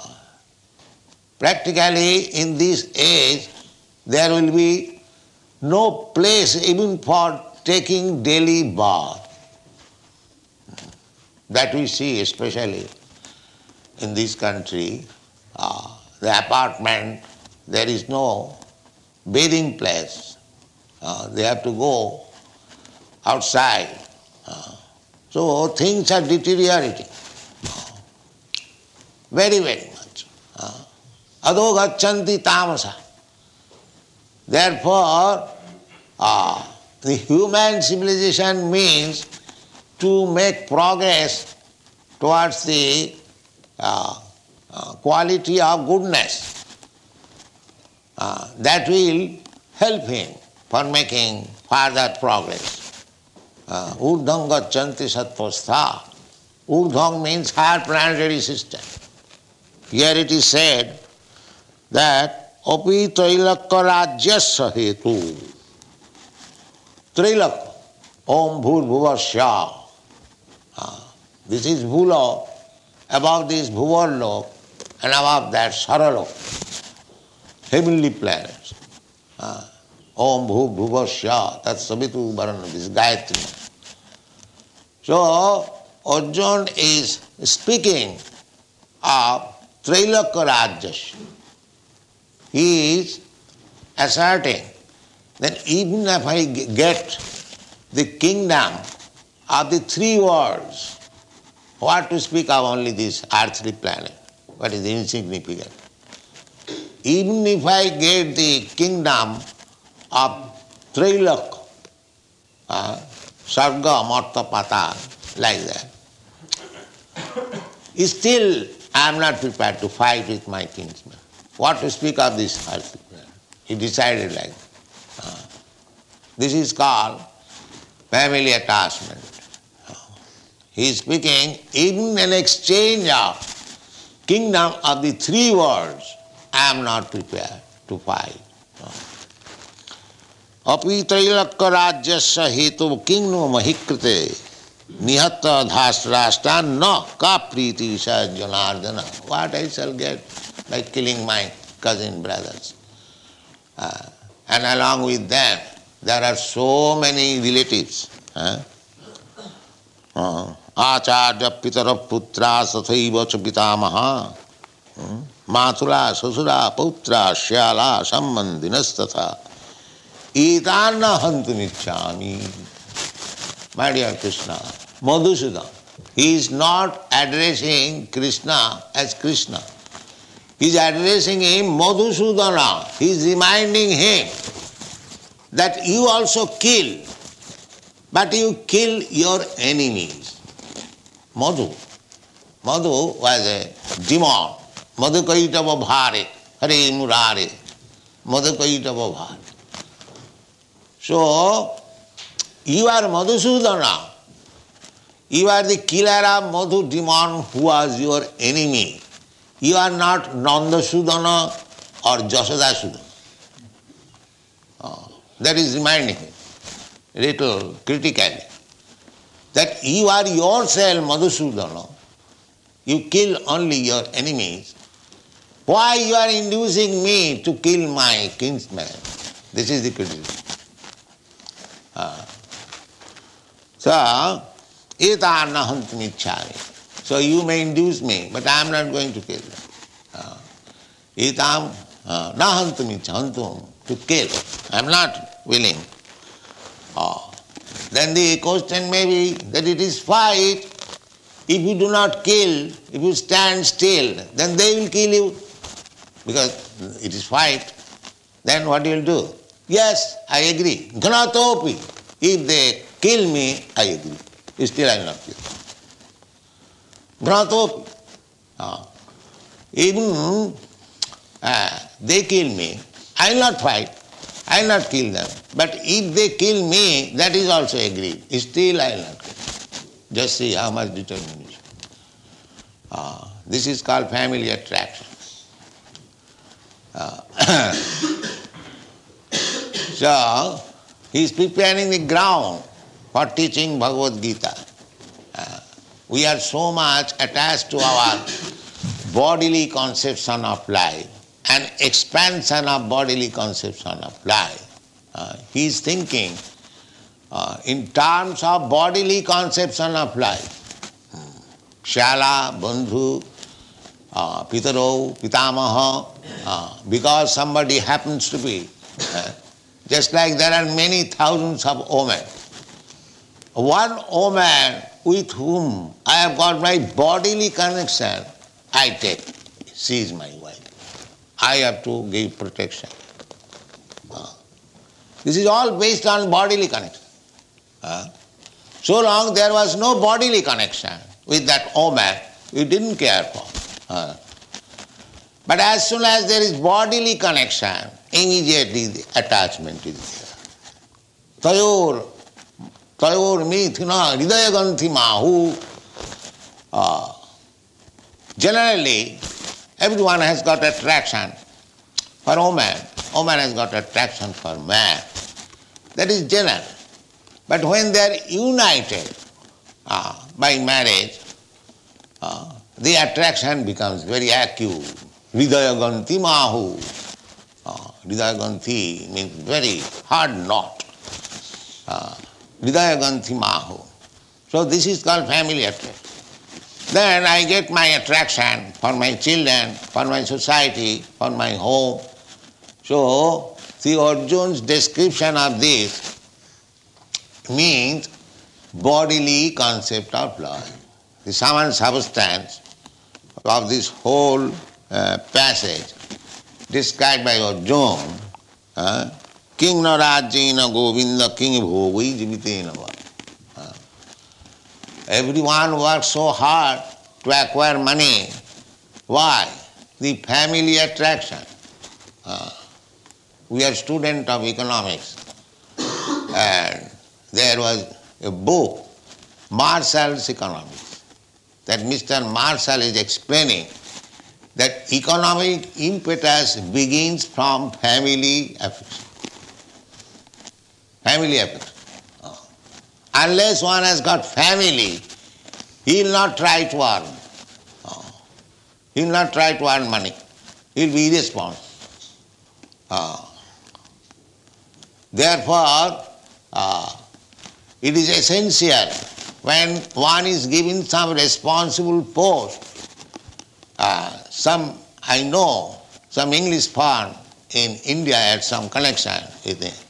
practically 1.39 2.19
in 2.41 2.57
this 2.57 2.91
age 2.95 3.49
there 4.05 4.29
will 4.31 4.51
be 4.51 4.96
no 5.61 5.91
place 6.13 6.67
even 6.67 6.97
for 6.99 7.41
taking 7.63 8.23
daily 8.23 8.71
bath. 8.71 9.23
That 11.49 11.73
we 11.73 11.87
see 11.87 12.21
especially 12.21 12.87
in 13.99 14.13
this 14.13 14.35
country. 14.35 15.05
Uh, 15.55 15.97
the 16.19 16.37
apartment, 16.37 17.23
there 17.67 17.87
is 17.87 18.09
no 18.09 18.57
bathing 19.31 19.77
place. 19.77 20.37
Uh, 21.01 21.27
they 21.29 21.43
have 21.43 21.63
to 21.63 21.71
go 21.71 22.21
outside. 23.25 23.89
Uh, 24.45 24.75
so 25.29 25.67
things 25.69 26.11
are 26.11 26.21
deteriorating 26.21 27.07
very, 29.31 29.59
very 29.59 29.89
much. 29.91 30.25
Ado 31.43 31.73
gachanti 31.75 32.39
tamasa. 32.39 32.93
Therefore, 34.47 35.49
uh, 36.19 36.65
the 37.01 37.15
human 37.15 37.81
civilization 37.81 38.71
means 38.71 39.25
to 39.99 40.31
make 40.33 40.67
progress 40.67 41.55
towards 42.19 42.63
the 42.63 43.13
uh, 43.79 44.21
uh, 44.71 44.93
quality 44.95 45.59
of 45.59 45.85
goodness. 45.85 46.65
Uh, 48.17 48.49
that 48.57 48.87
will 48.87 49.29
help 49.75 50.03
him 50.03 50.33
for 50.69 50.83
making 50.85 51.43
further 51.69 52.15
progress. 52.19 53.05
Urdham 53.67 54.49
gachanti 54.49 55.05
sattvastha. 55.05 56.01
Urdham 56.67 57.21
means 57.21 57.51
higher 57.51 57.81
planetary 57.81 58.39
system. 58.39 58.81
Here 59.91 60.15
it 60.15 60.31
is 60.31 60.45
said 60.45 60.99
that 61.91 62.46
api 62.67 63.07
trailokya 63.15 63.79
rajyasya 63.89 64.71
hetu. 64.75 65.15
Trailokya, 67.15 67.71
om 68.27 68.61
bhur 68.61 68.83
bhuvasya. 68.83 69.73
This 71.47 71.65
is 71.65 71.83
bhula, 71.83 72.45
above 73.09 73.47
this 73.47 73.69
bhuvarlok 73.69 74.47
and 75.01 75.13
above 75.13 75.51
that 75.53 75.71
saralok, 75.71 76.27
heavenly 77.71 78.09
planets. 78.09 78.73
Om 79.39 80.47
bhu 80.49 80.75
bhuvasya, 80.75 81.63
that's 81.63 81.89
sabitu 81.89 82.33
varana, 82.35 82.65
this 82.73 82.89
Gayatri. 82.89 83.69
So, 85.03 85.73
Arjun 86.05 86.67
is 86.75 87.21
speaking 87.43 88.19
of 89.03 89.55
Trailokya 89.83 90.45
Rajyasya. 90.45 91.15
He 92.57 92.99
is 92.99 93.21
asserting 93.99 94.63
that 95.37 95.67
even 95.67 96.07
if 96.07 96.25
I 96.25 96.45
get 96.45 97.03
the 97.93 98.05
kingdom 98.05 98.73
of 99.47 99.69
the 99.69 99.79
three 99.79 100.19
worlds, 100.19 100.97
what 101.77 102.09
to 102.09 102.19
speak 102.19 102.49
of 102.49 102.65
only 102.65 102.93
this 102.93 103.23
earthly 103.31 103.73
planet? 103.73 104.15
What 104.57 104.73
is 104.73 104.83
insignificant? 104.87 105.69
Even 107.03 107.45
if 107.45 107.63
I 107.63 107.89
get 107.89 108.35
the 108.35 108.61
kingdom 108.61 109.35
of 110.11 110.31
Trilok, 110.95 111.59
uh, 112.69 112.97
Sarga, 113.45 114.03
Marta, 114.09 114.43
Pata, 114.43 114.97
like 115.39 115.61
that, 115.69 115.85
still 118.07 118.65
I 118.95 119.09
am 119.09 119.19
not 119.19 119.39
prepared 119.39 119.77
to 119.81 119.89
fight 119.89 120.27
with 120.27 120.47
my 120.47 120.65
kinsman. 120.65 121.19
What 121.56 121.80
to 121.80 121.90
speak 121.90 122.18
of 122.18 122.36
this 122.36 122.68
earthly 122.68 123.00
planet? 123.08 123.28
He 123.64 123.74
decided 123.74 124.32
like 124.32 124.54
that. 124.54 125.24
Uh, 125.24 125.46
this 126.38 126.54
is 126.54 126.72
called 126.72 127.20
family 128.10 128.52
attachment. 128.52 129.20
He 130.70 130.88
is 130.88 130.98
speaking 130.98 131.58
even 131.74 132.16
in 132.18 132.32
exchange 132.32 133.08
of 133.08 133.36
kingdom 134.26 134.72
of 134.84 135.02
the 135.02 135.12
three 135.12 135.54
worlds, 135.54 136.16
I 136.52 136.70
am 136.70 136.82
not 136.84 137.10
prepared 137.10 137.60
to 137.88 137.98
fight. 137.98 138.40
अपि 140.66 141.02
त्रैलक्य 141.10 141.68
राज्य 141.70 142.18
हेतु 142.54 142.88
king 143.06 143.32
महिकृते 143.52 144.14
निहत 145.06 145.46
धाष्ट्राष्ट्रा 145.68 146.60
न 146.64 146.90
का 147.20 147.36
प्रीति 147.50 147.88
Janardan 148.04 149.02
what 149.28 149.54
I 149.54 149.68
shell 149.76 149.90
get 150.02 150.24
by 150.70 150.82
killing 150.82 151.24
my 151.26 151.50
cousin 151.80 152.22
brothers. 152.22 152.74
Uh, 153.78 154.06
and 154.48 154.64
along 154.64 155.04
with 155.04 155.28
them, 155.28 155.58
there 156.02 156.22
are 156.22 156.36
so 156.36 157.00
many 157.00 157.40
relatives. 157.40 158.08
Uh, 158.34 158.62
आचार्य 160.78 161.48
पितर 161.62 161.92
पुत्रा 162.10 162.52
तथैव 162.64 163.24
च 163.30 163.36
पितामहा 163.44 164.10
माथुरा 165.54 166.02
ससुरा 166.20 166.56
पौत्रा 166.76 167.22
श्याला 167.36 168.02
संबंधिनस्तथा 168.10 169.26
एतान 170.36 171.04
हंतुमिच्छामि 171.24 172.36
My 173.74 173.90
dear 173.90 174.14
Krishna, 174.20 174.52
Madhusudan, 175.00 175.66
he 176.14 176.34
is 176.34 176.50
not 176.50 177.06
addressing 177.10 178.06
Krishna 178.08 178.84
as 178.94 179.14
Krishna. 179.14 179.62
He 180.59 180.67
is 180.67 180.75
addressing 180.75 181.41
him 181.41 181.65
Madhusudana. 181.77 182.87
He 182.97 183.11
is 183.11 183.25
reminding 183.25 183.89
him 183.91 184.27
that 185.53 185.85
you 185.85 186.07
also 186.07 186.47
kill, 186.47 187.05
but 188.11 188.33
you 188.33 188.53
kill 188.65 189.03
your 189.03 189.39
enemies. 189.59 190.39
Madhu. 191.35 191.69
Madhu 192.63 193.19
was 193.19 193.45
a 193.47 193.71
demon. 194.07 194.55
Madhu 194.97 195.21
kaitava 195.21 195.79
bhare. 195.79 196.25
Hare 196.59 196.91
murare. 196.91 197.51
Madhu 198.25 198.57
kaitava 198.57 199.13
bhare. 199.13 199.37
So, 200.99 201.75
you 202.65 202.87
are 202.87 203.03
Madhusudana. 203.03 204.09
You 205.29 205.47
are 205.49 205.61
the 205.63 205.77
killer 205.77 206.25
of 206.25 206.51
Madhu 206.51 206.89
demon 206.89 207.43
who 207.43 207.61
was 207.63 208.01
your 208.01 208.23
enemy. 208.39 209.01
You 209.59 209.75
are 209.75 209.89
not 209.89 210.25
Nandasudana 210.25 211.47
or 212.05 212.17
Jasodasudana. 212.29 213.03
Oh, 214.81 215.21
that 215.39 215.57
is 215.57 215.75
reminding 215.75 216.15
him, 216.15 216.33
little 217.15 217.73
critically, 217.85 218.37
that 219.53 219.83
you 219.83 220.07
are 220.07 220.27
yourself 220.27 221.03
Madhusudana. 221.03 221.89
You 222.85 223.01
kill 223.09 223.37
only 223.47 223.77
your 223.77 224.03
enemies. 224.13 224.75
Why 225.65 225.95
you 225.95 226.13
are 226.13 226.29
inducing 226.29 227.03
me 227.03 227.41
to 227.41 227.53
kill 227.55 227.91
my 227.93 228.31
kinsman? 228.37 228.87
This 229.53 229.69
is 229.69 229.83
the 229.83 229.91
criticism. 229.91 230.43
Uh, 231.95 232.23
so, 233.77 233.91
hantamichari. 234.99 236.76
So 237.07 237.19
you 237.19 237.41
may 237.43 237.61
induce 237.61 238.01
me, 238.01 238.29
but 238.33 238.45
I 238.45 238.59
am 238.59 238.69
not 238.69 238.91
going 238.91 239.13
to 239.13 239.21
kill 239.21 239.39
them. 239.39 239.61
Uh, 240.13 240.37
etam 241.15 241.71
uh, 242.05 242.33
na 242.35 242.47
hantum 242.59 242.99
to 243.87 243.95
kill. 243.95 244.27
I 244.73 244.79
am 244.79 244.87
not 244.87 245.39
willing. 245.45 245.77
Uh, 246.97 247.31
then 247.91 248.13
the 248.13 248.35
question 248.39 248.91
may 248.91 249.05
be 249.05 249.33
that 249.51 249.65
it 249.65 249.79
is 249.79 250.01
fight. 250.01 250.67
If 251.47 251.61
you 251.61 251.79
do 251.79 251.89
not 251.89 252.25
kill, 252.25 252.67
if 252.91 253.01
you 253.01 253.13
stand 253.15 253.65
still, 253.65 254.21
then 254.35 254.57
they 254.57 254.77
will 254.77 254.89
kill 254.89 255.13
you. 255.13 255.35
Because 256.25 256.51
it 257.01 257.15
is 257.15 257.23
fight. 257.23 257.73
Then 258.43 258.67
what 258.67 258.85
you 258.85 258.97
will 258.97 259.05
do? 259.05 259.29
Yes, 259.69 260.17
I 260.29 260.39
agree. 260.39 260.91
Gnatopi. 260.93 261.77
If 262.19 262.47
they 262.47 262.83
kill 262.99 263.31
me, 263.31 263.63
I 263.77 263.95
agree. 263.95 264.67
Still 264.67 264.89
I 264.89 264.97
will 264.97 265.05
not 265.05 265.21
kill. 265.21 265.56
Bhratop. 267.21 267.93
Uh, 268.59 268.85
even 269.73 270.53
uh, 271.43 271.79
they 272.01 272.23
kill 272.23 272.55
me, 272.55 272.79
I 273.19 273.33
will 273.33 273.39
not 273.39 273.61
fight, 273.61 273.89
I 274.47 274.61
will 274.61 274.69
not 274.69 274.89
kill 274.89 275.11
them. 275.13 275.27
But 275.55 275.71
if 275.75 276.15
they 276.15 276.29
kill 276.29 276.67
me, 276.67 277.13
that 277.15 277.35
is 277.35 277.49
also 277.49 277.77
agreed. 277.77 278.23
Still 278.31 278.81
I 278.81 278.95
will 278.95 279.03
not 279.03 279.19
kill. 279.23 279.33
Just 280.13 280.37
see 280.37 280.53
how 280.53 280.71
much 280.71 280.95
determination. 280.95 281.61
Uh, 282.91 283.27
this 283.45 283.67
is 283.67 283.81
called 283.81 284.09
family 284.09 284.49
attraction. 284.49 285.05
Uh, 286.95 287.21
so, 289.31 290.59
he 291.11 291.23
is 291.23 291.31
preparing 291.31 291.89
the 291.91 291.99
ground 292.07 292.63
for 293.11 293.25
teaching 293.27 293.77
Bhagavad 293.77 294.21
Gita. 294.21 294.67
We 296.09 296.25
are 296.25 296.39
so 296.39 296.71
much 296.71 297.13
attached 297.19 297.71
to 297.71 297.79
our 297.79 298.25
bodily 299.13 299.67
conception 299.67 300.45
of 300.45 300.67
life. 300.69 301.17
and 301.49 301.71
expansion 301.79 302.67
of 302.67 302.89
bodily 302.89 303.29
conception 303.29 303.97
of 304.03 304.25
life. 304.25 304.79
Uh, 305.15 305.35
he 305.53 305.67
is 305.67 305.79
thinking 305.79 306.33
uh, 307.31 307.57
in 307.65 307.87
terms 307.87 308.43
of 308.43 308.69
bodily 308.69 309.21
conception 309.21 309.95
of 309.95 310.15
life. 310.15 310.53
Shala, 311.83 312.59
Bandhu, 312.59 313.23
uh, 314.11 314.43
Pitaro, 314.43 315.17
Pitamaha, 315.19 316.09
uh, 316.45 316.77
because 316.89 317.33
somebody 317.33 317.79
happens 317.79 318.29
to 318.29 318.37
be. 318.37 318.67
Uh, 319.13 319.31
just 319.87 320.11
like 320.11 320.37
there 320.37 320.51
are 320.51 320.65
many 320.75 321.05
thousands 321.05 321.65
of 321.65 321.87
women. 321.89 322.19
One 323.53 324.03
woman 324.11 324.83
with 325.07 325.31
whom 325.31 325.93
I 326.05 326.15
have 326.15 326.37
got 326.37 326.61
my 326.61 326.79
bodily 326.93 327.49
connection, 327.49 328.25
I 328.73 328.89
take. 328.89 329.23
She 329.73 329.99
is 330.01 330.11
my 330.11 330.29
wife. 330.41 330.59
I 331.39 331.55
have 331.57 331.81
to 331.83 332.09
give 332.11 332.37
protection. 332.37 332.89
This 335.23 335.37
is 335.37 335.45
all 335.45 335.79
based 335.79 336.05
on 336.05 336.29
bodily 336.29 336.67
connection. 336.67 337.03
So 338.81 339.01
long 339.01 339.33
there 339.33 339.53
was 339.53 339.77
no 339.77 339.99
bodily 340.01 340.41
connection 340.41 340.91
with 341.25 341.45
that 341.47 341.71
woman, 341.73 342.15
we 342.51 342.65
didn't 342.65 342.97
care 342.97 343.23
for. 343.23 343.45
But 345.47 345.59
as 345.59 345.87
soon 345.87 346.03
as 346.03 346.27
there 346.27 346.41
is 346.41 346.59
bodily 346.59 347.15
connection, 347.15 347.89
immediately 348.11 348.87
the 348.87 349.05
attachment 349.15 349.85
is 349.85 349.97
there. 351.41 351.53
Tayor, 351.53 352.05
tayor 352.97 353.45
mithina 353.45 354.17
hridayaganthi 354.17 354.89
mahu. 354.91 355.55
Uh, 356.73 357.13
generally, 358.37 359.19
everyone 359.79 360.19
has 360.19 360.41
got 360.41 360.63
attraction 360.63 361.31
for 362.23 362.35
woman. 362.37 362.77
Woman 363.13 363.39
has 363.39 363.53
got 363.53 363.73
attraction 363.73 364.33
for 364.33 364.57
man. 364.59 365.01
That 365.95 366.09
is 366.09 366.27
general. 366.27 366.63
But 367.47 367.63
when 367.63 367.93
they 367.93 367.99
are 367.99 368.27
united 368.27 369.15
uh, 369.85 370.13
by 370.37 370.59
marriage, 370.59 371.19
uh, 372.21 372.51
the 372.77 372.95
attraction 372.95 373.63
becomes 373.63 374.03
very 374.03 374.29
acute. 374.29 374.93
Hridayaganti 375.33 376.19
mahu. 376.19 376.77
Uh, 377.65 377.91
means 378.05 379.31
very 379.43 379.79
hard 380.05 380.31
knot. 380.47 380.83
Uh, 381.87 382.15
Hridayaganti 382.61 383.37
mahu. 383.37 383.79
So 384.49 384.63
this 384.65 384.85
is 384.85 385.03
called 385.03 385.27
family 385.27 385.65
attraction. 385.65 385.93
Then 386.93 387.25
I 387.25 387.45
get 387.45 387.69
my 387.69 387.85
attraction 387.85 388.71
for 388.73 388.93
my 388.93 389.15
children, 389.15 389.73
for 389.73 390.05
my 390.05 390.23
society, 390.23 390.99
for 391.19 391.29
my 391.29 391.51
home. 391.51 392.01
So 392.83 393.57
the 393.83 393.99
Arjun's 393.99 394.61
description 394.61 395.35
of 395.35 395.59
this 395.59 396.17
means 397.49 398.07
bodily 398.73 399.51
concept 399.51 400.15
of 400.15 400.39
life. 400.39 400.73
The 401.25 401.33
saman 401.33 401.73
substance 401.73 402.61
of 403.43 403.69
this 403.69 403.89
whole 403.89 404.51
uh, 404.89 405.17
passage 405.33 405.93
described 406.71 407.25
by 407.25 407.37
Arjuna, 407.39 408.13
uh, 408.75 409.09
King 409.57 409.83
Narajena 409.83 410.71
Govinda 410.71 411.33
King 411.35 411.61
Bhogui 411.63 412.17
Jivitena 412.19 412.73
uh, 413.57 413.73
Everyone 415.07 415.79
works 415.79 416.07
so 416.07 416.29
hard 416.29 416.79
to 417.23 417.29
acquire 417.31 417.77
money. 417.79 418.29
Why? 419.07 419.51
The 419.99 420.15
family 420.17 420.77
attraction. 420.77 421.39
We 423.49 423.63
are 423.63 423.73
student 423.73 424.27
of 424.29 424.43
economics 424.43 425.15
and 426.35 426.91
there 427.31 427.57
was 427.59 427.95
a 428.21 428.29
book, 428.29 428.85
Marshall's 429.49 430.29
Economics, 430.29 431.03
that 431.65 431.79
Mr. 431.79 432.21
Marshall 432.31 432.81
is 432.81 432.99
explaining 432.99 433.67
that 434.55 434.91
economic 434.91 435.79
impetus 435.79 436.59
begins 436.59 437.25
from 437.25 437.71
family 437.71 438.57
affection. 438.59 439.06
Family 441.07 441.37
affection. 441.37 441.73
Oh. 442.21 442.47
Unless 443.15 443.63
one 443.63 443.83
has 443.83 444.01
got 444.01 444.25
family, 444.25 445.01
he 445.85 446.03
will 446.03 446.11
not 446.11 446.35
try 446.35 446.65
to 446.65 446.75
earn. 446.75 447.07
Oh. 447.85 448.21
He 448.93 449.03
will 449.03 449.11
not 449.11 449.31
try 449.31 449.53
to 449.53 449.67
earn 449.69 449.89
money. 449.89 450.13
He 450.75 450.85
will 450.85 450.93
be 450.93 451.07
irresponsible. 451.07 451.65
Oh. 452.91 453.33
Therefore, 455.13 456.03
uh, 456.51 456.95
it 457.81 457.95
is 457.95 458.09
essential 458.09 458.91
when 459.43 459.77
one 459.93 460.25
is 460.25 460.45
given 460.45 460.83
some 460.83 461.13
responsible 461.13 462.03
post. 462.03 462.91
Uh, 463.79 464.09
some, 464.29 464.77
I 465.03 465.23
know, 465.23 465.79
some 466.09 466.33
English 466.33 466.67
firm 466.67 467.13
in 467.53 467.77
India 467.85 468.15
had 468.15 468.43
some 468.43 468.67
connection 468.67 469.23
with 469.45 469.63
him. 469.63 469.86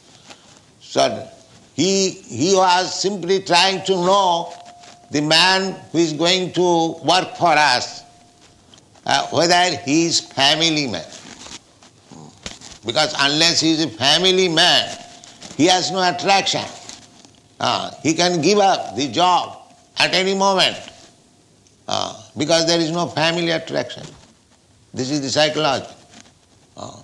So 0.89 1.27
he, 1.75 2.09
he 2.09 2.55
was 2.55 2.99
simply 2.99 3.41
trying 3.41 3.83
to 3.85 3.91
know 3.91 4.53
the 5.11 5.21
man 5.21 5.73
who 5.91 5.97
is 5.97 6.13
going 6.13 6.53
to 6.53 6.93
work 7.03 7.35
for 7.35 7.51
us, 7.51 8.03
uh, 9.05 9.27
whether 9.27 9.75
he 9.83 10.05
is 10.05 10.19
family 10.21 10.87
man. 10.87 11.05
Because 12.85 13.13
unless 13.19 13.59
he 13.59 13.71
is 13.71 13.83
a 13.83 13.89
family 13.89 14.47
man, 14.47 14.97
he 15.57 15.65
has 15.65 15.91
no 15.91 16.09
attraction. 16.09 16.63
Uh, 17.59 17.91
he 18.01 18.13
can 18.13 18.41
give 18.41 18.59
up 18.59 18.95
the 18.95 19.09
job 19.09 19.57
at 19.97 20.13
any 20.13 20.33
moment 20.33 20.77
uh, 21.87 22.21
because 22.37 22.65
there 22.65 22.79
is 22.79 22.91
no 22.91 23.07
family 23.07 23.49
attraction. 23.49 24.03
This 24.93 25.11
is 25.11 25.21
the 25.21 25.29
psychology. 25.29 25.93
Uh, 26.77 27.01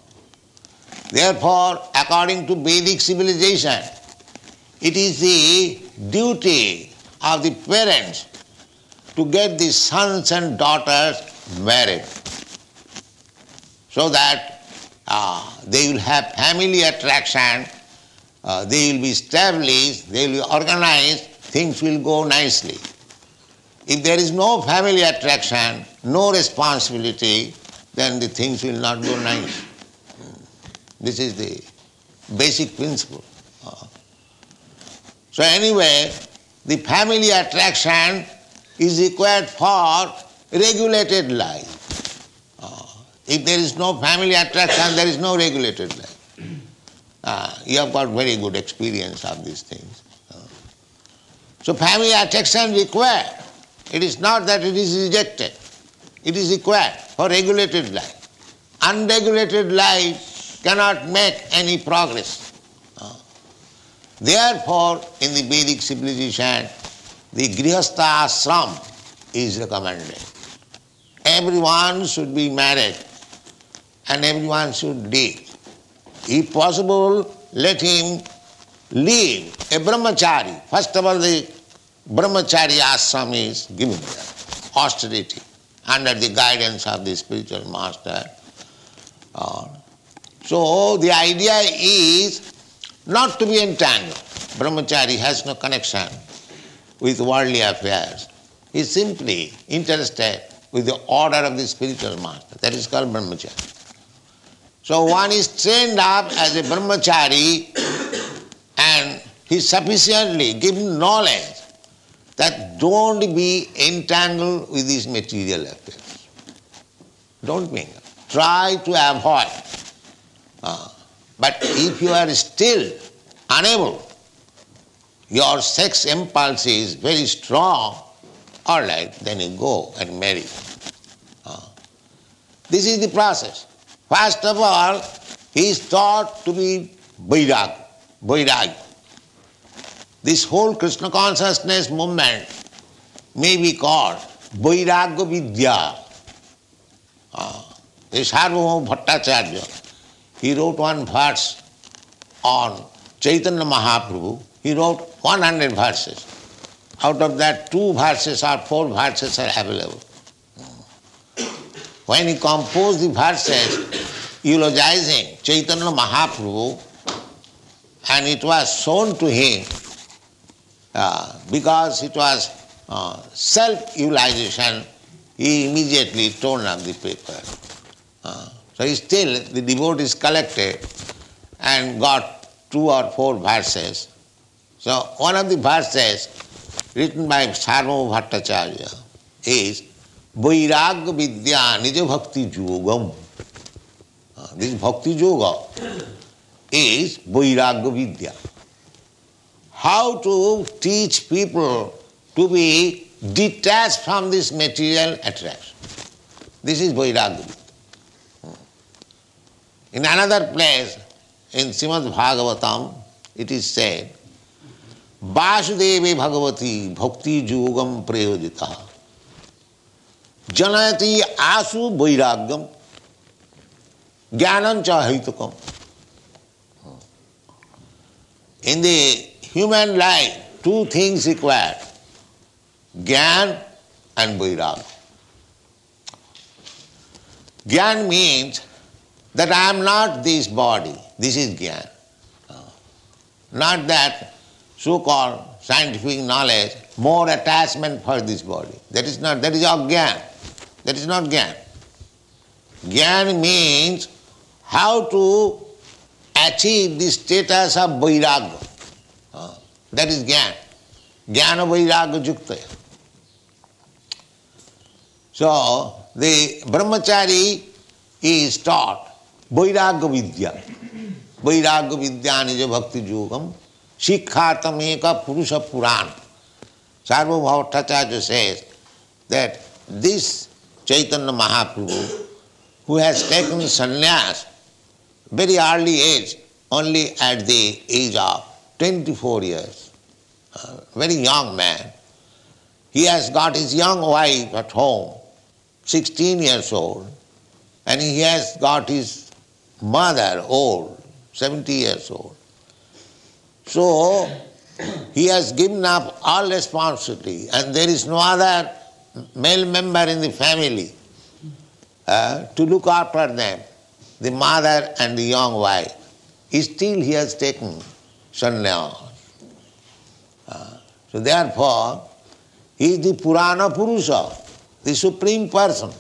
therefore, 1.18 1.80
according 1.96 2.48
to 2.48 2.56
Vedic 2.56 3.00
civilization, 3.02 3.80
it 4.82 4.98
is 4.98 5.20
the 5.20 5.82
duty 6.10 6.92
of 7.22 7.44
the 7.44 7.52
parents 7.68 8.28
to 9.16 9.26
get 9.26 9.58
the 9.58 9.72
sons 9.72 10.32
and 10.32 10.58
daughters 10.58 11.16
married 11.60 12.04
so 13.90 14.10
that 14.10 14.66
uh, 15.08 15.40
they 15.68 15.92
will 15.92 16.00
have 16.00 16.32
family 16.34 16.82
attraction 16.84 17.66
uh, 18.44 18.66
they 18.66 18.92
will 18.92 19.02
be 19.02 19.10
established, 19.12 20.12
they 20.12 20.28
will 20.28 20.44
be 20.44 20.54
organized, 20.54 21.24
things 21.56 21.82
will 21.82 22.00
go 22.00 22.26
nicely. 22.26 22.78
If 23.88 24.04
there 24.04 24.20
is 24.20 24.32
no 24.32 24.62
family 24.62 25.02
attraction, 25.02 25.86
no 26.04 26.32
responsibility, 26.32 27.54
then 27.94 28.20
the 28.20 28.28
things 28.28 28.64
will 28.64 28.80
not 28.80 29.02
go 29.02 29.18
nice. 29.22 29.64
This 31.04 31.20
is 31.20 31.36
the 31.36 31.62
basic 32.38 32.76
principle. 32.78 33.24
So 35.32 35.44
anyway, 35.44 36.14
the 36.66 36.78
family 36.78 37.32
attraction 37.32 38.26
is 38.80 39.02
required 39.02 39.50
for 39.50 40.14
regulated 40.54 41.32
life. 41.32 41.70
If 43.26 43.46
there 43.46 43.60
is 43.60 43.78
no 43.78 44.00
family 44.00 44.34
attraction, 44.34 44.96
there 44.96 45.08
is 45.08 45.18
no 45.18 45.36
regulated 45.36 45.98
life. 45.98 46.18
Uh, 47.24 47.54
you 47.66 47.80
have 47.80 47.92
got 47.92 48.10
very 48.10 48.38
good 48.38 48.56
experience 48.56 49.26
of 49.26 49.44
these 49.44 49.62
things. 49.62 50.04
So 51.64 51.74
family 51.74 52.12
attraction 52.14 52.74
required. 52.74 53.32
It 53.92 54.04
is 54.04 54.20
not 54.20 54.46
that 54.48 54.64
it 54.64 54.76
is 54.76 55.06
rejected. 55.06 55.54
It 56.24 56.38
is 56.38 56.52
required 56.52 56.94
for 57.16 57.28
regulated 57.28 57.94
life. 57.94 58.30
Unregulated 58.82 59.72
life 59.72 60.33
cannot 60.64 61.08
make 61.10 61.44
any 61.52 61.78
progress. 61.78 62.54
Uh, 63.00 63.14
therefore, 64.20 65.02
in 65.22 65.34
the 65.34 65.44
Vedic 65.44 65.82
civilization, 65.82 66.68
the 67.34 67.48
Grihastha 67.50 68.26
ashram 68.26 68.72
is 69.34 69.60
recommended. 69.60 70.22
Everyone 71.26 72.06
should 72.06 72.34
be 72.34 72.50
married 72.50 72.98
and 74.08 74.26
everyone 74.26 74.74
should 74.74 75.12
live 75.12 75.54
if 76.28 76.54
possible, 76.54 77.36
let 77.54 77.82
him 77.82 78.22
live 78.92 79.54
a 79.72 79.80
brahmachari. 79.80 80.62
First 80.70 80.96
of 80.96 81.06
all, 81.06 81.20
the 81.20 81.48
brahmachari 82.10 82.80
ashram 82.80 83.34
is 83.34 83.68
given 83.68 84.00
there, 84.00 84.24
austerity, 84.76 85.42
under 85.88 86.14
the 86.14 86.30
guidance 86.30 86.88
of 86.88 87.04
the 87.04 87.16
spiritual 87.16 87.70
master. 87.70 88.24
Uh, 89.36 89.68
so 90.44 90.98
the 90.98 91.12
idea 91.12 91.58
is 91.80 92.52
not 93.06 93.40
to 93.40 93.46
be 93.46 93.62
entangled. 93.62 94.16
Brahmachari 94.60 95.18
has 95.18 95.46
no 95.46 95.56
connection 95.56 96.08
with 97.00 97.20
worldly 97.20 97.62
affairs. 97.62 98.28
He 98.72 98.80
is 98.80 98.92
simply 98.92 99.54
interested 99.68 100.42
with 100.72 100.86
the 100.86 101.00
order 101.08 101.38
of 101.38 101.58
the 101.58 101.66
spiritual 101.68 102.18
master. 102.18 102.58
That 102.60 102.74
is 102.74 102.88
called 102.88 103.14
brahmachari. 103.14 103.72
So 104.84 105.06
one 105.06 105.32
is 105.32 105.48
trained 105.62 106.00
up 106.00 106.32
as 106.34 106.56
a 106.58 106.64
brahmachari 106.64 107.70
and 108.78 109.22
he 109.46 109.60
sufficiently 109.60 110.54
given 110.56 111.00
knowledge 111.00 111.62
that 112.36 112.80
don't 112.80 113.20
be 113.36 113.70
entangled 113.80 114.70
with 114.72 114.88
these 114.88 115.08
material 115.08 115.62
affairs. 115.62 116.28
Don't 117.46 117.72
mingle. 117.72 118.02
Try 118.30 118.78
to 118.84 118.92
avoid. 119.12 119.73
Uh, 120.64 120.88
but 121.40 121.58
if 121.62 122.02
you 122.02 122.10
are 122.10 122.30
still 122.30 122.92
unable, 123.50 124.02
your 125.30 125.62
sex 125.62 126.06
impulse 126.06 126.66
is 126.66 126.94
very 126.96 127.26
strong, 127.26 128.02
all 128.66 128.82
right, 128.82 129.12
then 129.22 129.40
you 129.40 129.58
go 129.58 129.94
and 130.00 130.20
marry. 130.20 130.46
Uh, 131.46 131.60
this 132.70 132.86
is 132.86 133.00
the 133.00 133.10
process. 133.10 133.68
First 134.08 134.46
of 134.46 134.58
all, 134.58 135.04
he 135.54 135.70
is 135.70 135.90
taught 135.90 136.46
to 136.46 136.54
be 136.54 136.92
Vairag, 137.28 137.76
Vairag. 138.24 138.74
This 140.24 140.46
whole 140.46 140.76
Krishna 140.76 141.10
consciousness 141.10 141.90
movement 141.90 142.48
may 143.36 143.58
be 143.58 143.74
called 143.74 144.18
Vairagya 144.56 145.28
Vidya. 145.28 145.96
Uh, 147.34 147.64
this 148.12 148.32
Sarvabhauma 148.32 148.88
Bhattacharya, 148.88 149.83
he 150.44 150.54
wrote 150.54 150.78
one 150.78 151.06
verse 151.06 151.62
on 152.44 152.84
Chaitanya 153.22 153.64
Mahaprabhu. 153.64 154.44
He 154.62 154.74
wrote 154.74 155.00
100 155.22 155.72
verses. 155.72 156.28
Out 157.02 157.22
of 157.22 157.38
that, 157.38 157.72
two 157.72 157.94
verses 157.94 158.44
or 158.44 158.58
four 158.58 158.90
verses 158.90 159.40
are 159.40 159.50
available. 159.56 160.02
When 162.08 162.28
he 162.28 162.34
composed 162.36 163.00
the 163.00 163.14
verses 163.14 164.42
eulogizing 164.44 165.38
Chaitanya 165.44 165.86
Mahaprabhu, 165.86 166.78
and 168.10 168.28
it 168.28 168.44
was 168.44 168.82
shown 168.84 169.16
to 169.20 169.32
him 169.32 169.66
uh, 170.94 171.40
because 171.50 172.04
it 172.04 172.14
was 172.18 172.52
uh, 172.90 173.22
self-eulogization, 173.32 174.84
he 175.38 175.70
immediately 175.70 176.32
torn 176.32 176.66
up 176.66 176.82
the 176.82 176.94
paper. 176.96 177.42
Uh, 178.26 178.50
so 178.74 178.86
still 178.88 179.40
the 179.40 179.62
devotees 179.62 180.16
collected 180.16 180.80
and 181.60 182.00
got 182.00 182.48
two 182.72 182.90
or 182.90 183.10
four 183.12 183.36
verses. 183.38 184.08
So 184.80 184.92
one 185.18 185.36
of 185.36 185.50
the 185.50 185.58
verses 185.58 186.28
written 186.96 187.28
by 187.30 187.48
Sarvabhauma 187.48 188.30
Bhattacharya 188.30 188.98
is 189.46 189.84
Vairagya 190.38 191.16
Vidya 191.16 191.58
Nija 191.82 192.08
Bhakti 192.08 192.48
Yogam. 192.48 193.14
Uh, 194.36 194.48
this 194.56 194.74
Bhakti 194.74 195.12
Yoga 195.12 195.54
is 196.72 197.20
Vairagya 197.20 197.94
Vidya. 197.94 198.34
How 199.72 200.18
to 200.18 200.66
teach 200.80 201.30
people 201.30 201.94
to 202.36 202.50
be 202.50 203.08
detached 203.34 204.00
from 204.00 204.32
this 204.32 204.52
material 204.52 205.14
attraction. 205.24 205.76
This 206.64 206.82
is 206.82 206.94
Vairagya 206.94 207.38
Vidya. 207.38 207.63
In 209.94 210.06
another 210.06 210.52
place, 210.52 210.98
in 211.52 211.68
Srimad 211.68 212.12
Bhagavatam, 212.12 212.96
it 213.36 213.52
is 213.52 213.70
said, 213.70 214.12
Vasudevi 215.24 216.16
Bhagavati 216.16 216.96
Bhakti 216.96 217.48
Yogam 217.48 218.04
Prayojita 218.04 218.76
Janayati 220.48 221.22
Asu 221.38 221.96
Vairagyam 221.96 222.68
Jnanancha 224.34 225.04
Haitukam 225.08 225.54
In 228.64 228.82
the 228.82 229.30
human 229.42 229.96
life, 229.96 230.62
two 230.64 230.86
things 230.86 231.28
required, 231.28 231.78
Gyan 232.98 233.62
and 234.18 234.42
Vairagya. 234.42 234.90
Gyan 237.68 238.10
means 238.10 238.62
that 239.36 239.52
I 239.52 239.70
am 239.70 239.84
not 239.84 240.24
this 240.24 240.48
body. 240.48 240.96
This 241.18 241.36
is 241.38 241.60
Gyan. 241.60 241.90
Not 243.52 243.88
that 243.88 244.34
so 244.78 245.00
called 245.00 245.46
scientific 245.62 246.20
knowledge, 246.22 246.76
more 246.98 247.30
attachment 247.30 248.04
for 248.04 248.20
this 248.20 248.42
body. 248.42 248.78
That 248.92 249.06
is 249.06 249.20
not, 249.20 249.42
that 249.42 249.54
is 249.54 249.64
Gyan. 249.64 250.22
That 250.84 250.96
is 250.96 251.08
not 251.08 251.26
Gyan. 251.26 251.56
Gyan 252.86 253.40
means 253.40 254.08
how 254.64 255.06
to 255.10 255.60
achieve 256.48 257.00
the 257.00 257.10
status 257.12 257.78
of 257.78 257.92
Vairagya. 257.92 258.98
Uh, 259.34 259.56
that 259.94 260.10
is 260.10 260.24
Gyan. 260.24 260.54
Jnana 261.30 261.66
Vairagya 261.66 262.24
Juktaya. 262.24 262.76
So, 265.32 265.96
the 266.16 266.62
brahmachari 266.66 267.64
is 268.22 268.58
taught 268.58 269.13
Vairagya 269.54 270.12
Vidya. 270.12 270.52
Vairagya 271.44 272.00
Vidya 272.00 272.32
Nija 272.44 272.68
Bhakti 272.70 273.02
Yogam 273.02 273.54
Shikkhartam 274.00 274.82
Eka 274.82 275.24
Purusha 275.24 275.60
Puran. 275.60 276.12
Sarvabhauma 277.06 277.72
Bhattacharya 277.72 278.20
says 278.22 278.66
that 279.30 279.60
this 279.88 280.50
Chaitanya 280.86 281.32
Mahaprabhu, 281.32 282.26
who 282.88 282.98
has 282.98 283.30
taken 283.30 283.60
sannyas 283.60 284.46
very 285.32 285.58
early 285.58 286.02
age, 286.02 286.36
only 286.72 287.12
at 287.22 287.46
the 287.46 287.82
age 287.90 288.16
of 288.16 288.44
24 288.80 289.44
years, 289.44 289.92
very 290.96 291.14
young 291.16 291.56
man, 291.56 291.92
he 292.92 293.06
has 293.06 293.30
got 293.30 293.56
his 293.56 293.74
young 293.74 294.02
wife 294.02 294.54
at 294.54 294.72
home, 294.72 295.18
16 295.86 296.42
years 296.42 296.74
old, 296.74 297.08
and 297.86 298.02
he 298.02 298.20
has 298.20 298.58
got 298.58 298.90
his 298.90 299.23
mother 299.84 300.42
old, 300.48 301.04
70 301.34 301.74
years 301.74 302.10
old. 302.10 302.36
So 303.66 304.32
he 305.14 305.28
has 305.28 305.52
given 305.52 305.84
up 305.84 306.20
all 306.24 306.50
responsibility, 306.50 307.50
and 307.54 307.76
there 307.76 307.90
is 307.90 308.08
no 308.08 308.18
other 308.18 308.72
male 309.36 309.66
member 309.66 310.06
in 310.08 310.22
the 310.22 310.32
family 310.32 310.94
uh, 312.08 312.46
to 312.56 312.64
look 312.64 312.88
after 312.88 313.28
them, 313.28 313.60
the 314.22 314.32
mother 314.32 314.94
and 315.00 315.18
the 315.18 315.24
young 315.24 315.54
wife. 315.56 315.94
Still 316.50 317.02
he 317.02 317.12
has 317.12 317.36
taken 317.36 317.82
sannyas. 318.32 318.96
Uh, 320.48 320.78
so 321.12 321.20
therefore, 321.20 322.08
he 322.78 322.94
is 322.94 323.00
the 323.00 323.14
Purana 323.16 323.70
Purusha, 323.70 324.32
the 324.84 324.96
Supreme 324.96 325.50
Person. 325.50 325.92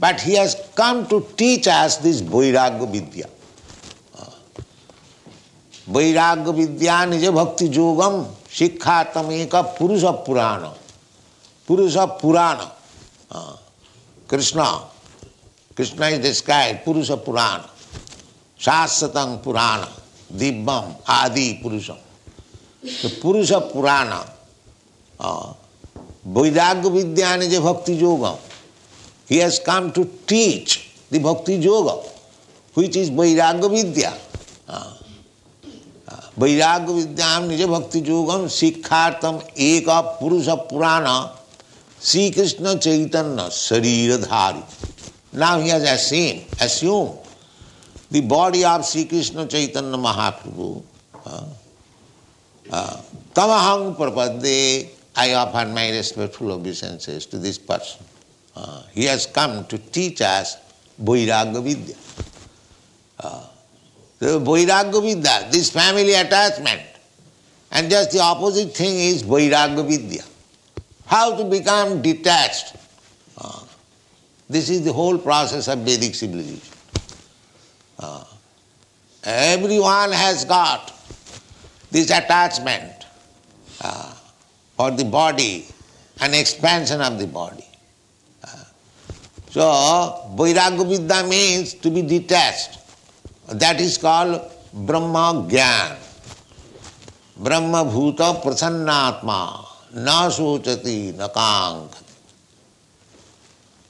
But 0.00 0.20
he 0.20 0.34
has 0.34 0.54
come 0.74 1.06
to 1.08 1.26
teach 1.36 1.66
us 1.66 1.96
this 1.98 2.22
Vairagya 2.22 2.90
Vidya. 2.90 3.28
वैराग्य 5.88 6.52
विद्या 6.52 7.04
निज 7.04 7.26
भक्ति 7.32 7.66
योगम 7.76 8.14
शिक्षा 8.52 9.02
तमेक 9.12 9.54
पुरुष 9.78 10.02
पुराण 10.26 10.64
पुरुष 11.68 11.96
पुराण 12.20 12.56
कृष्ण 14.30 14.64
कृष्ण 15.76 16.04
इज़ 16.04 16.20
डिस्क्राइब 16.22 16.80
पुरुष 16.84 17.10
पुराण 17.26 17.60
शाश्वतं 18.60 19.36
पुराण 19.44 19.84
दिव्यम 20.38 20.92
आदि 21.10 21.48
पुरुषम 21.62 21.98
तो 23.02 23.08
पुरुष 23.22 23.52
पुराण 23.72 24.12
वैराग्य 26.36 26.88
विद्या 26.90 27.34
निज 27.36 27.58
भक्ति 27.60 28.00
योगम 28.02 28.36
he 29.31 29.37
has 29.37 29.57
come 29.67 29.89
to 29.95 30.03
teach 30.27 30.77
the 31.13 31.21
भक्ति 31.23 31.59
योग 31.65 31.91
which 32.77 32.95
is 32.99 33.09
वैराग्य 33.17 33.67
विद्या 33.69 34.11
वैराग्य 36.39 36.93
विद्याम 36.93 37.43
निज 37.49 37.63
भक्ति 37.69 37.99
योगम 38.07 38.47
शिक्षार्थम 38.59 39.39
एक 39.65 39.89
पुरुष 40.19 40.47
पुराण 40.69 41.07
श्री 42.09 42.29
कृष्ण 42.37 42.77
चैतन्य 42.77 43.49
शरीरधारी 43.57 44.63
now 45.39 45.61
he 45.61 45.69
has 45.69 45.85
assumed, 45.87 46.61
assumed 46.61 47.23
the 48.13 48.21
body 48.21 48.63
of 48.63 48.85
Sri 48.85 49.05
Krishna 49.05 49.47
Chaitanya 49.47 49.97
Mahaprabhu. 49.97 50.83
Uh, 51.25 51.45
uh, 52.65 52.97
Tamahang 53.33 53.95
Prapadde, 53.97 54.87
I 55.15 55.33
offer 55.33 55.67
my 55.67 55.89
respectful 55.89 56.51
obeisances 56.51 57.25
to 57.25 57.39
this 57.39 57.57
person. 57.57 58.05
Uh, 58.58 58.82
he 58.92 59.04
has 59.04 59.26
come 59.26 59.64
to 59.66 59.78
teach 59.78 60.20
us 60.20 60.56
Vairagya 61.00 61.62
Vidya. 61.62 61.94
Uh, 63.20 63.46
Vairagya 64.20 65.00
Vidya, 65.00 65.48
this 65.52 65.70
family 65.70 66.14
attachment. 66.14 66.82
And 67.70 67.88
just 67.88 68.10
the 68.10 68.20
opposite 68.20 68.74
thing 68.74 68.98
is 68.98 69.22
Vairagya 69.22 69.86
Vidya. 69.86 70.24
How 71.06 71.36
to 71.36 71.44
become 71.44 72.02
detached. 72.02 72.74
Uh, 73.40 73.62
this 74.50 74.68
is 74.70 74.84
the 74.84 74.92
whole 74.92 75.18
process 75.18 75.68
of 75.68 75.78
Vedic 75.80 76.16
civilization. 76.16 76.74
Uh, 77.96 78.24
everyone 79.22 80.10
has 80.10 80.44
got 80.44 80.92
this 81.92 82.10
attachment 82.10 83.06
uh, 83.82 84.12
for 84.76 84.90
the 84.90 85.04
body 85.04 85.66
and 86.20 86.34
expansion 86.34 87.00
of 87.00 87.20
the 87.20 87.26
body. 87.28 87.67
So, 89.50 89.62
Vairagya 90.36 91.28
means 91.28 91.74
to 91.74 91.90
be 91.90 92.02
detached. 92.02 92.78
That 93.48 93.80
is 93.80 93.96
called 93.96 94.42
Brahma 94.72 95.46
Gyan. 95.48 95.96
Brahma 97.36 97.84
Bhuta 97.84 98.42
Prasannatma 98.42 99.64
Na 99.94 100.28
Sochati 100.28 101.14
Nakankati. 101.14 102.02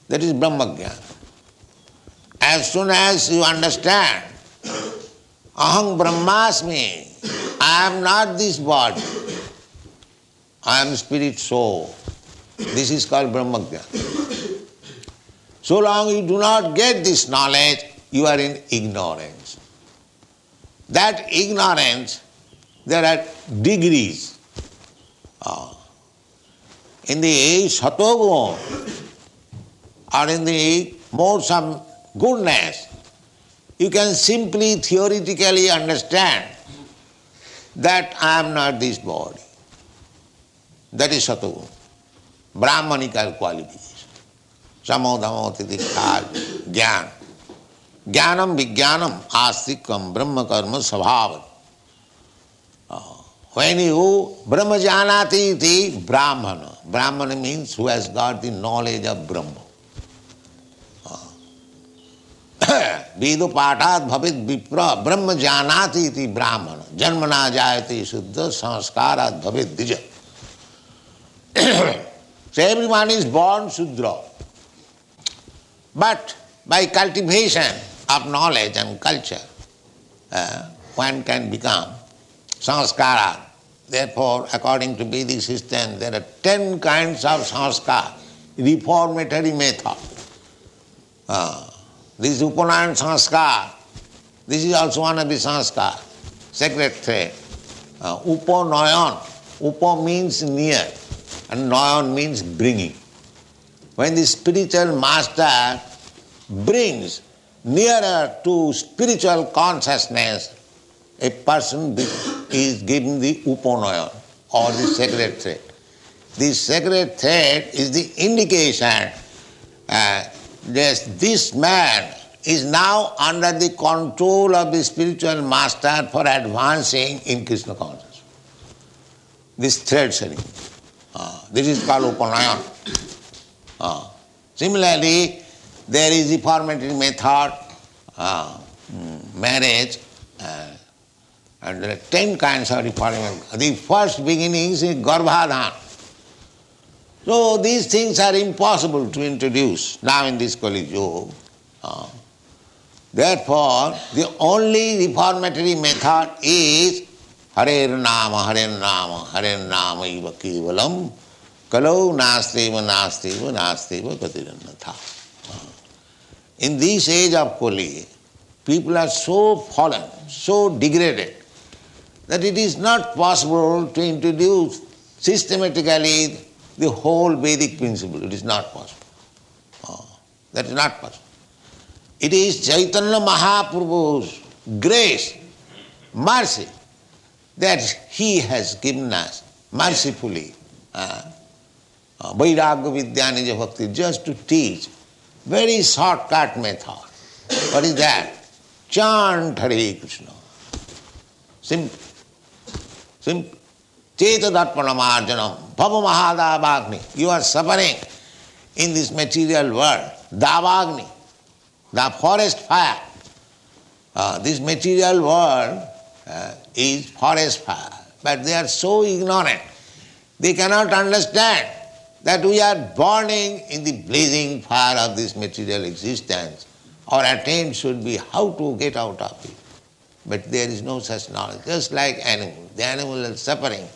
That 0.07 0.23
is 0.23 0.33
Brahma 0.33 0.67
Gyan. 0.67 0.97
As 2.41 2.71
soon 2.71 2.89
as 2.89 3.29
you 3.29 3.43
understand, 3.43 4.23
Aham 5.59 5.99
Brahmasmi, 5.99 7.59
I 7.59 7.87
am 7.91 8.01
not 8.01 8.37
this 8.37 8.57
body, 8.57 9.03
I 10.63 10.87
am 10.87 10.95
spirit 10.95 11.37
soul. 11.37 11.93
This 12.57 12.91
is 12.91 13.05
called 13.05 13.33
Brahmagya. 13.33 14.08
So 15.69 15.77
long 15.77 16.09
you 16.09 16.25
do 16.25 16.39
not 16.39 16.73
get 16.73 17.03
this 17.03 17.29
knowledge, 17.29 17.85
you 18.09 18.25
are 18.25 18.39
in 18.39 18.59
ignorance. 18.71 19.59
That 20.89 21.31
ignorance, 21.31 22.23
there 22.87 23.05
are 23.05 23.23
degrees. 23.61 24.39
Uh, 25.39 25.71
in 27.03 27.21
the 27.21 27.67
Satogun, 27.67 28.57
or 30.11 30.27
in 30.27 30.43
the 30.43 30.95
modes 31.13 31.51
of 31.51 31.85
goodness, 32.17 32.87
you 33.77 33.91
can 33.91 34.15
simply 34.15 34.73
theoretically 34.77 35.69
understand 35.69 36.49
that 37.75 38.15
I 38.19 38.39
am 38.39 38.55
not 38.55 38.79
this 38.79 38.97
body. 38.97 39.39
That 40.93 41.11
is 41.11 41.27
Satoguna. 41.27 41.69
Brahmanical 42.55 43.33
qualities. 43.33 43.88
शमोधमो 44.89 45.49
तिदिक्षा 45.57 46.07
ज्ञान 46.69 47.09
ज्ञानम 48.07 48.55
विज्ञानम 48.55 49.19
आस्तिकम 49.37 50.13
ब्रह्म 50.13 50.43
कर्म 50.51 50.79
स्वभाव 50.81 51.39
When 53.53 53.79
you 53.79 54.35
Brahma 54.45 54.77
Janati 54.77 56.05
Brahmin 56.05 56.59
Brahmin 56.91 57.33
means 57.35 57.41
means 57.41 57.73
who 57.73 57.87
has 57.87 58.07
got 58.09 58.41
the 58.41 58.51
knowledge 58.51 59.05
of 59.05 59.27
Brahma. 59.27 59.63
वेदोपाठात 63.19 64.01
भवित 64.01 64.35
विप्र 64.47 64.83
ब्रह्म 65.03 65.33
जानाति 65.39 66.05
इति 66.05 66.27
ब्राह्मण 66.35 66.81
जन्म 66.99 67.25
ना 67.25 67.47
जायते 67.49 68.03
शुद्ध 68.05 68.49
संस्कार 68.49 69.19
भवित 69.45 69.75
द्विज 69.77 69.91
every 72.59 72.87
one 72.87 73.11
is 73.11 73.27
born 73.31 73.69
shudra 73.77 74.13
But 75.95 76.35
by 76.65 76.85
cultivation 76.87 77.75
of 78.09 78.27
knowledge 78.27 78.77
and 78.77 78.99
culture, 78.99 79.41
uh, 80.31 80.69
one 80.95 81.23
can 81.23 81.49
become 81.49 81.89
sanskara. 82.59 83.39
Therefore, 83.89 84.47
according 84.53 84.97
to 84.97 85.03
Vedic 85.05 85.41
system, 85.41 85.97
there 85.97 86.13
are 86.13 86.25
ten 86.43 86.79
kinds 86.79 87.25
of 87.25 87.41
sanskara, 87.41 88.13
reformatory 88.57 89.51
method. 89.51 89.97
Uh, 91.27 91.69
this 92.19 92.41
Upanayan 92.41 92.93
sanskara, 92.97 93.71
this 94.47 94.63
is 94.65 94.73
also 94.73 95.01
one 95.01 95.17
of 95.17 95.27
the 95.27 95.35
sanskara, 95.35 95.97
sacred 96.51 96.91
thread. 96.93 97.33
Uh, 98.01 98.17
upanayan, 98.19 99.19
upa 99.59 100.01
means 100.01 100.43
near 100.43 100.87
and 101.49 101.71
nayan 101.71 102.13
means 102.13 102.41
bringing. 102.41 102.95
When 103.99 104.15
the 104.15 104.25
spiritual 104.25 104.97
master 104.97 105.81
brings 106.49 107.21
nearer 107.65 108.33
to 108.45 108.71
spiritual 108.71 109.43
consciousness, 109.47 110.55
a 111.19 111.29
person 111.31 111.97
is 112.49 112.81
given 112.83 113.19
the 113.19 113.35
upanayan 113.43 114.15
or 114.53 114.71
the 114.71 114.87
sacred 114.87 115.33
thread. 115.41 115.59
The 116.37 116.53
sacred 116.53 117.17
thread 117.17 117.71
is 117.73 117.91
the 117.91 118.23
indication 118.23 119.11
uh, 119.89 120.23
Yes, 120.71 121.03
this 121.19 121.53
man 121.53 122.15
is 122.45 122.63
now 122.63 123.15
under 123.19 123.51
the 123.51 123.67
control 123.71 124.55
of 124.55 124.71
the 124.71 124.81
spiritual 124.81 125.41
master 125.41 126.07
for 126.09 126.25
advancing 126.25 127.19
in 127.25 127.45
Krishna 127.45 127.75
consciousness. 127.75 128.23
This 129.57 129.83
thread 129.83 130.13
setting. 130.13 130.39
Uh, 131.13 131.41
this 131.51 131.67
is 131.67 131.85
called 131.85 132.15
Upanayan. 132.15 133.17
Uh, 133.79 134.07
similarly, 134.55 135.41
there 135.87 136.11
is 136.11 136.29
the 136.29 136.37
formative 136.37 136.97
method, 136.97 137.53
uh, 138.17 138.57
marriage, 139.35 139.99
uh, 140.41 140.71
and 141.61 141.83
there 141.83 141.91
are 141.93 141.99
ten 142.09 142.37
kinds 142.37 142.71
of 142.71 142.83
reforming. 142.83 143.39
The 143.55 143.75
first 143.75 144.25
beginning 144.25 144.71
is 144.71 144.83
Garbhadhan. 144.83 145.73
So 147.25 147.57
these 147.57 147.87
things 147.87 148.19
are 148.19 148.33
impossible 148.33 149.09
to 149.09 149.25
introduce 149.25 150.01
now 150.01 150.25
in 150.25 150.37
this 150.37 150.55
Kali 150.55 150.81
Yuga. 150.81 151.31
Uh, 151.83 152.07
therefore, 153.13 153.95
the 154.13 154.33
only 154.39 155.07
reformatory 155.07 155.75
method 155.75 156.31
is 156.41 157.03
Hare 157.55 157.87
Nama, 157.89 158.53
Hare 158.53 158.67
Nama, 158.67 159.25
Hare 159.33 159.57
Nama 159.67 160.05
iva 160.07 160.31
kevalam, 160.31 161.11
kalau 161.69 162.13
nasteva 162.17 162.81
nasteva 162.81 163.51
nasteva 163.53 164.17
gatirannatha. 164.17 164.93
In 166.59 166.77
this 166.77 167.07
age 167.07 167.33
of 167.35 167.57
Kali, 167.57 168.05
people 168.65 168.97
are 168.97 169.07
so 169.07 169.55
fallen, 169.55 170.03
so 170.27 170.77
degraded, 170.77 171.35
that 172.27 172.43
it 172.43 172.57
is 172.57 172.77
not 172.77 173.15
possible 173.15 173.87
to 173.87 174.01
introduce 174.01 174.81
systematically 175.19 176.37
the 176.77 176.89
whole 176.89 177.35
Vedic 177.35 177.77
principle. 177.77 178.23
It 178.23 178.33
is 178.33 178.43
not 178.43 178.73
possible. 178.73 179.07
Oh, 179.87 180.19
that 180.53 180.65
is 180.65 180.73
not 180.73 180.99
possible. 180.99 181.25
It 182.19 182.33
is 182.33 182.67
Chaitanya 182.67 183.19
Mahaprabhu's 183.19 184.41
grace, 184.79 185.35
mercy, 186.13 186.67
that 187.57 187.79
he 188.09 188.39
has 188.39 188.75
given 188.75 189.13
us 189.13 189.43
mercifully. 189.71 190.53
Uh, 190.93 191.21
वैराग्य 192.21 192.89
विद्या 192.89 193.29
निज 193.31 193.51
भक्ति 193.57 193.87
just 193.99 194.25
to 194.25 194.33
teach 194.49 194.87
very 195.45 195.81
shortcut 195.83 196.57
method 196.57 197.85
is 197.85 197.95
that 197.95 198.33
chant 198.89 199.59
Hare 199.59 199.91
Krishna 200.01 200.37
चेत 204.17 204.45
दर्पण 204.53 204.87
भव 205.79 206.01
महादावाग्नि 206.03 206.99
you 207.17 207.29
are 207.29 207.41
suffering 207.41 208.81
in 208.83 208.93
this 208.93 209.11
material 209.11 209.69
world 209.71 210.37
दावाग्नि 210.39 211.05
the 211.93 212.11
forest 212.21 212.57
fire 212.69 214.41
this 214.43 214.59
material 214.69 215.19
world 215.19 216.77
is 216.79 217.07
forest 217.19 217.59
fire 217.65 217.97
but 218.25 218.45
they 218.45 218.53
are 218.53 218.67
so 218.67 219.03
ignorant 219.03 219.61
they 220.41 220.53
cannot 220.53 220.93
understand 220.93 221.78
that 222.23 222.43
we 222.43 222.59
are 222.61 222.75
burning 222.95 223.59
in 223.69 223.83
the 223.83 224.01
blazing 224.03 224.61
fire 224.61 224.97
of 224.97 225.15
this 225.15 225.35
material 225.35 225.85
existence. 225.85 226.67
Our 227.07 227.23
attempt 227.23 227.75
should 227.75 228.03
be 228.03 228.17
how 228.17 228.51
to 228.51 228.77
get 228.77 228.95
out 228.95 229.21
of 229.21 229.45
it. 229.45 229.55
But 230.25 230.51
there 230.51 230.67
is 230.67 230.81
no 230.81 230.99
such 230.99 231.29
knowledge. 231.29 231.65
Just 231.65 231.91
like 231.91 232.23
animals. 232.25 232.71
the 232.75 232.83
animals 232.83 233.29
are 233.29 233.37
suffering 233.37 233.87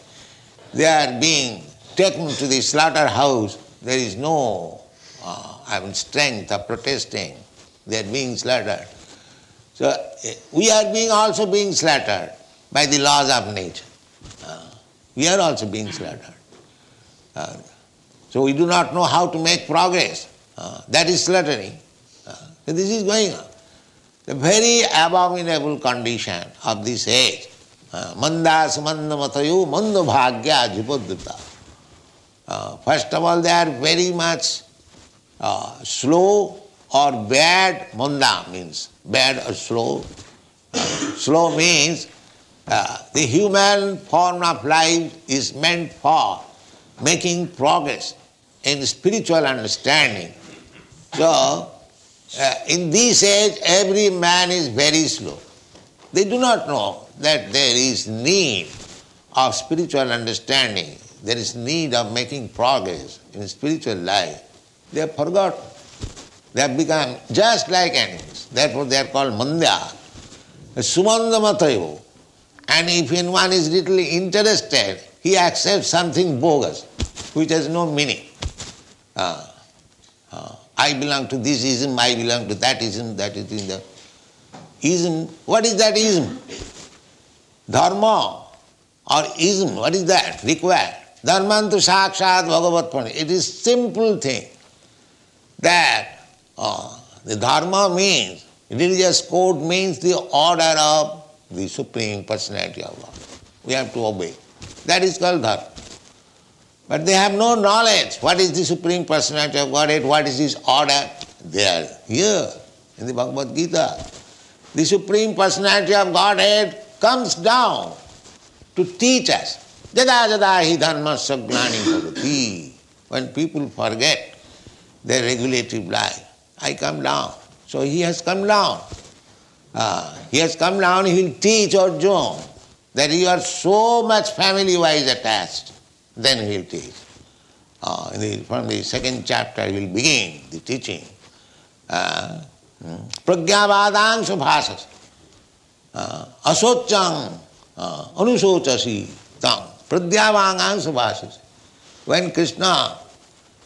they 0.74 0.86
are 0.86 1.20
being 1.20 1.64
taken 1.96 2.28
to 2.28 2.48
the 2.48 2.60
slaughterhouse. 2.62 3.58
There 3.82 3.98
is 3.98 4.16
no 4.16 4.82
uh, 5.24 5.60
I 5.68 5.80
mean, 5.80 5.94
strength 5.94 6.52
of 6.52 6.68
protesting. 6.68 7.36
They 7.86 8.00
are 8.00 8.12
being 8.12 8.36
slaughtered. 8.36 8.88
So 9.76 9.90
eh, 10.24 10.34
we 10.52 10.72
are 10.72 10.92
being 10.92 11.12
also 11.12 11.46
being 11.46 11.74
slaughtered 11.74 12.32
by 12.72 12.86
the 12.88 13.00
laws 13.00 13.30
of 13.30 13.54
nature. 13.54 13.86
Uh, 14.46 14.70
we 15.16 15.28
are 15.28 15.40
also 15.40 15.68
being 15.68 15.92
slaughtered. 15.92 16.34
Uh, 17.36 17.58
so 18.34 18.42
we 18.42 18.52
do 18.52 18.66
not 18.66 18.96
know 18.96 19.04
how 19.04 19.28
to 19.28 19.38
make 19.38 19.68
progress. 19.68 20.26
Uh, 20.58 20.82
that 20.90 21.08
is 21.08 21.24
slaughtering. 21.24 21.78
Uh, 22.26 22.34
so 22.66 22.74
this 22.74 22.90
is 22.90 23.04
going 23.04 23.32
on. 23.32 23.46
The 24.26 24.34
very 24.34 24.82
abominable 24.90 25.78
condition 25.78 26.42
of 26.66 26.84
this 26.84 27.08
age 27.08 27.48
Mandas 28.18 28.82
Mandamatayu 28.82 29.70
Mandabhagya 29.70 30.74
Jipodrita. 30.74 31.38
First 32.84 33.14
of 33.14 33.24
all, 33.24 33.40
they 33.40 33.52
are 33.52 33.70
very 33.70 34.12
much 34.12 34.64
uh, 35.40 35.78
slow 35.84 36.58
or 36.90 37.12
bad. 37.30 37.94
Manda 37.96 38.46
means 38.50 38.90
bad 39.06 39.46
or 39.48 39.54
slow. 39.54 40.04
Uh, 40.74 40.80
Slow 41.14 41.56
means 41.56 42.08
uh, 42.68 42.98
the 43.14 43.22
human 43.22 43.98
form 43.98 44.42
of 44.42 44.66
life 44.66 45.14
is 45.30 45.54
meant 45.54 45.94
for 45.94 46.42
making 47.00 47.48
progress 47.50 48.16
in 48.64 48.86
spiritual 48.86 49.45
understanding. 49.45 50.34
So, 51.14 51.72
uh, 52.39 52.53
in 52.68 52.89
this 52.89 53.24
age, 53.24 53.59
every 53.64 54.09
man 54.09 54.51
is 54.51 54.68
very 54.70 55.05
slow. 55.05 55.38
They 56.14 56.26
do 56.26 56.39
not 56.39 56.68
know 56.68 57.07
that 57.20 57.51
there 57.51 57.76
is 57.76 58.07
need 58.07 58.68
of 59.36 59.55
spiritual 59.55 60.11
understanding, 60.11 60.97
there 61.24 61.38
is 61.38 61.55
need 61.55 61.93
of 61.93 62.11
making 62.14 62.49
progress 62.49 63.20
in 63.34 63.47
spiritual 63.47 63.95
life. 63.95 64.41
They 64.91 65.01
have 65.01 65.16
forgotten. 65.16 65.59
They 66.53 66.61
have 66.61 66.78
become 66.78 67.16
just 67.32 67.70
like 67.70 67.93
animals. 67.93 68.47
Therefore, 68.51 68.86
they 68.86 68.97
are 68.97 69.05
called 69.05 69.34
mandya. 69.34 69.95
Sumandamatayo. 70.76 71.99
And 72.68 72.89
if 72.89 73.11
anyone 73.11 73.51
is 73.51 73.70
little 73.70 73.97
interested, 73.97 74.99
he 75.22 75.38
accepts 75.38 75.88
something 75.88 76.39
bogus, 76.39 76.84
which 77.34 77.49
has 77.49 77.68
no 77.70 77.91
meaning. 77.91 78.23
Uh, 79.16 79.47
uh, 80.32 80.55
I 80.78 80.93
belong 80.93 81.28
to 81.30 81.38
this 81.38 81.64
ism, 81.64 81.97
I 81.99 82.16
belong 82.16 82.47
to 82.47 82.55
that 82.55 82.82
ism, 82.82 83.16
that 83.18 83.38
is 83.38 83.51
in 83.51 83.68
the 83.68 83.84
ism. 84.82 85.28
What 85.45 85.66
is 85.66 85.76
that 85.78 85.95
ism? 85.95 86.39
Dharma 87.70 88.45
or 89.09 89.24
ism, 89.39 89.76
what 89.76 89.93
is 89.93 90.05
that? 90.05 90.43
Required. 90.43 90.95
Dharmantu 91.24 91.80
sakshat 91.80 92.47
bhagavat 92.47 93.16
It 93.16 93.32
is 93.32 93.61
simple 93.64 94.18
thing 94.18 94.45
that 95.59 96.20
uh, 96.57 96.99
the 97.24 97.36
dharma 97.36 97.93
means, 97.95 98.45
religious 98.70 99.22
code 99.26 99.61
means 99.61 99.99
the 99.99 100.18
order 100.18 100.74
of 100.78 101.24
the 101.49 101.68
Supreme 101.68 102.26
Personality 102.26 102.84
of 102.84 102.99
God. 102.99 103.14
We 103.64 103.74
have 103.74 103.93
to 103.93 104.05
obey. 104.05 104.34
That 104.86 105.03
is 105.03 105.18
called 105.18 105.43
dharma. 105.43 105.73
But 106.88 107.06
they 107.06 107.14
have 107.14 107.34
no 107.34 107.56
knowledge. 107.56 108.18
What 108.18 108.40
is 108.40 108.52
the 108.52 108.66
Supreme 108.66 109.06
Personality 109.06 109.60
of 109.60 109.72
Godhead? 109.72 110.04
What 110.04 110.28
is 110.28 110.38
His 110.38 110.56
order? 110.68 111.10
They 111.46 111.66
are 111.66 111.88
here 112.08 112.50
in 112.98 113.08
the 113.08 113.14
Bhagavad 113.14 113.56
Gita. 113.56 113.98
The 114.76 114.86
Supreme 114.86 115.36
Personality 115.36 115.96
of 115.96 116.12
Godhead 116.12 116.84
comes 117.00 117.36
down 117.36 117.94
to 118.76 118.86
teach 118.86 119.30
us. 119.30 119.58
Jada 119.94 120.28
jada 120.28 120.64
hi. 122.18 122.72
When 123.10 123.28
people 123.30 123.70
forget 123.70 124.40
their 125.06 125.24
regulative 125.24 125.88
life, 125.88 126.24
I 126.60 126.74
come 126.74 127.04
down. 127.04 127.34
So 127.68 127.82
he 127.82 128.02
has 128.02 128.22
come 128.22 128.48
down. 128.48 128.82
Uh, 129.76 130.16
he 130.32 130.38
has 130.40 130.56
come 130.56 130.80
down, 130.80 131.06
he 131.06 131.24
will 131.24 131.34
teach 131.40 131.76
Arjuna 131.76 132.42
that 132.94 133.10
you 133.10 133.28
are 133.28 133.40
so 133.40 134.04
much 134.04 134.32
family 134.32 134.78
wise 134.78 135.12
attached. 135.12 135.73
Then 136.16 136.45
he 136.45 136.57
will 136.57 136.66
teach. 136.66 136.93
Uh, 137.82 138.18
the, 138.18 138.38
from 138.47 138.68
the 138.68 138.82
second 138.84 139.26
chapter, 139.26 139.66
he 139.66 139.80
will 139.80 139.93
begin 139.93 140.41
the 140.51 140.59
teaching. 140.59 141.03
Uh, 141.89 142.41
hmm, 142.82 142.95
Pragyavadang 143.26 144.24
subhasas. 144.24 144.88
Uh, 145.93 146.26
asochang 146.45 147.38
uh, 147.78 148.05
anusochasi 148.18 149.09
tang. 149.39 149.74
Pradyavangang 149.89 150.82
subhasas. 150.82 151.38
When 152.05 152.32
Krishna, 152.32 152.97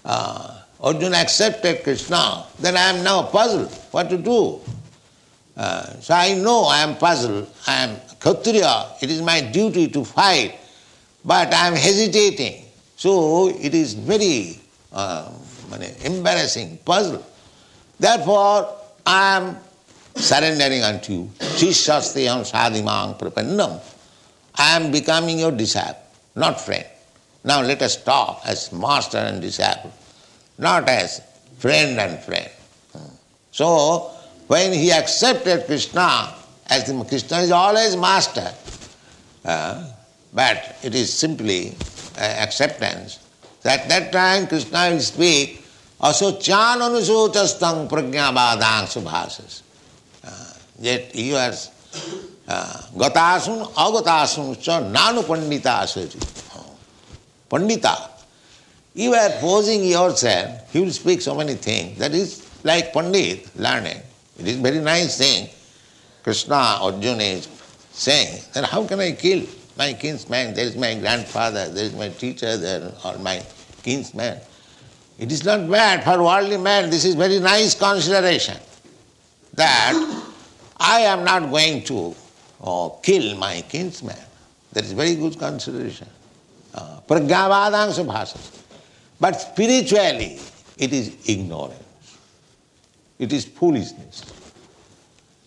uh, 0.04 0.60
Arjuna 0.82 1.18
accepted 1.18 1.84
Krishna, 1.84 2.46
then 2.60 2.76
I 2.76 2.90
am 2.92 3.04
now 3.04 3.24
puzzled 3.24 3.72
what 3.92 4.10
to 4.10 4.18
do. 4.18 4.60
Uh, 5.56 6.00
so 6.02 6.14
I 6.14 6.36
know 6.36 6.66
I 6.66 6.80
am 6.80 6.98
puzzled, 6.98 7.50
I 7.66 7.86
am 7.86 7.98
Kshatriya, 8.20 8.98
it 9.02 9.10
is 9.10 9.22
my 9.22 9.42
duty 9.42 9.88
to 9.88 10.04
fight, 10.06 10.54
but 11.24 11.54
I 11.54 11.68
am 11.68 11.74
hesitating. 11.74 12.66
So 12.96 13.50
it 13.50 13.74
is 13.74 13.94
very 13.94 14.60
uh, 14.92 15.32
embarrassing, 16.04 16.80
puzzle. 16.84 17.26
Therefore, 18.00 18.76
I 19.06 19.38
am 19.38 19.58
surrendering 20.16 20.84
unto 20.84 21.14
you. 21.14 21.32
Shishasteyam 21.40 22.44
sadhimang 22.50 23.20
prapannam. 23.20 23.80
I 24.56 24.76
am 24.76 24.92
becoming 24.92 25.40
your 25.40 25.52
disciple, 25.52 26.02
not 26.36 26.60
friend. 26.60 26.86
Now 27.44 27.62
let 27.62 27.82
us 27.82 28.02
talk 28.04 28.42
as 28.46 28.72
master 28.72 29.18
and 29.18 29.42
disciple, 29.42 29.94
not 30.58 30.90
as 30.90 31.22
friend 31.60 32.00
and 32.00 32.20
friend. 32.20 32.50
So, 33.52 34.12
when 34.48 34.72
he 34.72 34.92
accepted 34.92 35.66
Krishna, 35.66 36.34
as 36.70 36.86
the, 36.86 37.04
Krishna 37.06 37.40
is 37.40 37.52
always 37.52 37.96
master, 37.96 38.54
uh, 39.46 39.92
but 40.34 40.78
it 40.84 40.96
is 40.96 41.14
simply 41.14 41.76
uh, 42.18 42.22
acceptance. 42.22 43.20
At 43.66 43.90
that 43.90 44.12
time 44.12 44.48
Krishna 44.48 44.92
will 44.92 45.00
speak, 45.00 45.64
asochan 46.02 46.80
anusotastang 46.80 47.90
pragyabadang 47.90 48.88
subhasas. 48.88 49.62
Uh, 50.24 50.54
yet 50.80 51.14
you 51.16 51.36
are 51.36 51.54
uh, 52.48 52.82
gatasun 52.96 53.68
agatasun 53.74 54.62
cha 54.62 54.80
nanu 54.80 55.24
pandita 55.24 55.84
asuri. 55.84 56.20
Pandita. 57.50 58.12
You 58.94 59.14
are 59.14 59.30
posing 59.40 59.84
yourself, 59.84 60.74
he 60.74 60.80
will 60.80 60.92
speak 60.92 61.22
so 61.22 61.36
many 61.36 61.54
things. 61.54 62.00
That 62.00 62.14
is 62.14 62.44
like 62.64 62.92
Pandit, 62.92 63.46
learning. 63.56 64.02
It 64.40 64.48
is 64.48 64.58
very 64.58 64.80
nice 64.80 65.18
thing. 65.18 65.50
Krishna, 66.24 66.80
Arjuna 66.82 67.24
is 67.24 67.48
saying 67.92 68.42
that 68.54 68.66
how 68.66 68.86
can 68.86 69.00
I 69.00 69.12
kill 69.12 69.46
my 69.78 69.94
kinsman? 69.94 70.54
There 70.54 70.66
is 70.66 70.76
my 70.76 70.96
grandfather, 70.96 71.70
there 71.70 71.86
is 71.86 71.94
my 71.94 72.10
teacher, 72.10 72.58
there 72.58 72.92
or 73.06 73.18
my 73.20 73.44
kinsman. 73.84 74.40
It 75.18 75.32
is 75.32 75.44
not 75.44 75.70
bad 75.70 76.04
for 76.04 76.24
worldly 76.24 76.58
man. 76.58 76.90
This 76.90 77.06
is 77.06 77.16
very 77.16 77.40
nice 77.40 77.74
consideration 77.74 78.58
that 79.54 79.94
I 80.78 81.00
am 81.02 81.24
not 81.24 81.50
going 81.50 81.84
to 81.86 82.16
uh, 82.62 82.90
kill 83.02 83.36
my 83.38 83.64
kinsman. 83.68 84.18
That 84.74 84.84
is 84.84 84.92
very 84.92 85.16
good 85.16 85.40
consideration. 85.40 86.08
Uh. 86.74 87.00
But 89.20 89.34
spiritually, 89.34 90.40
it 90.78 90.94
is 90.94 91.18
ignorance. 91.26 91.84
It 93.18 93.34
is 93.34 93.46
foolishness. 93.46 94.24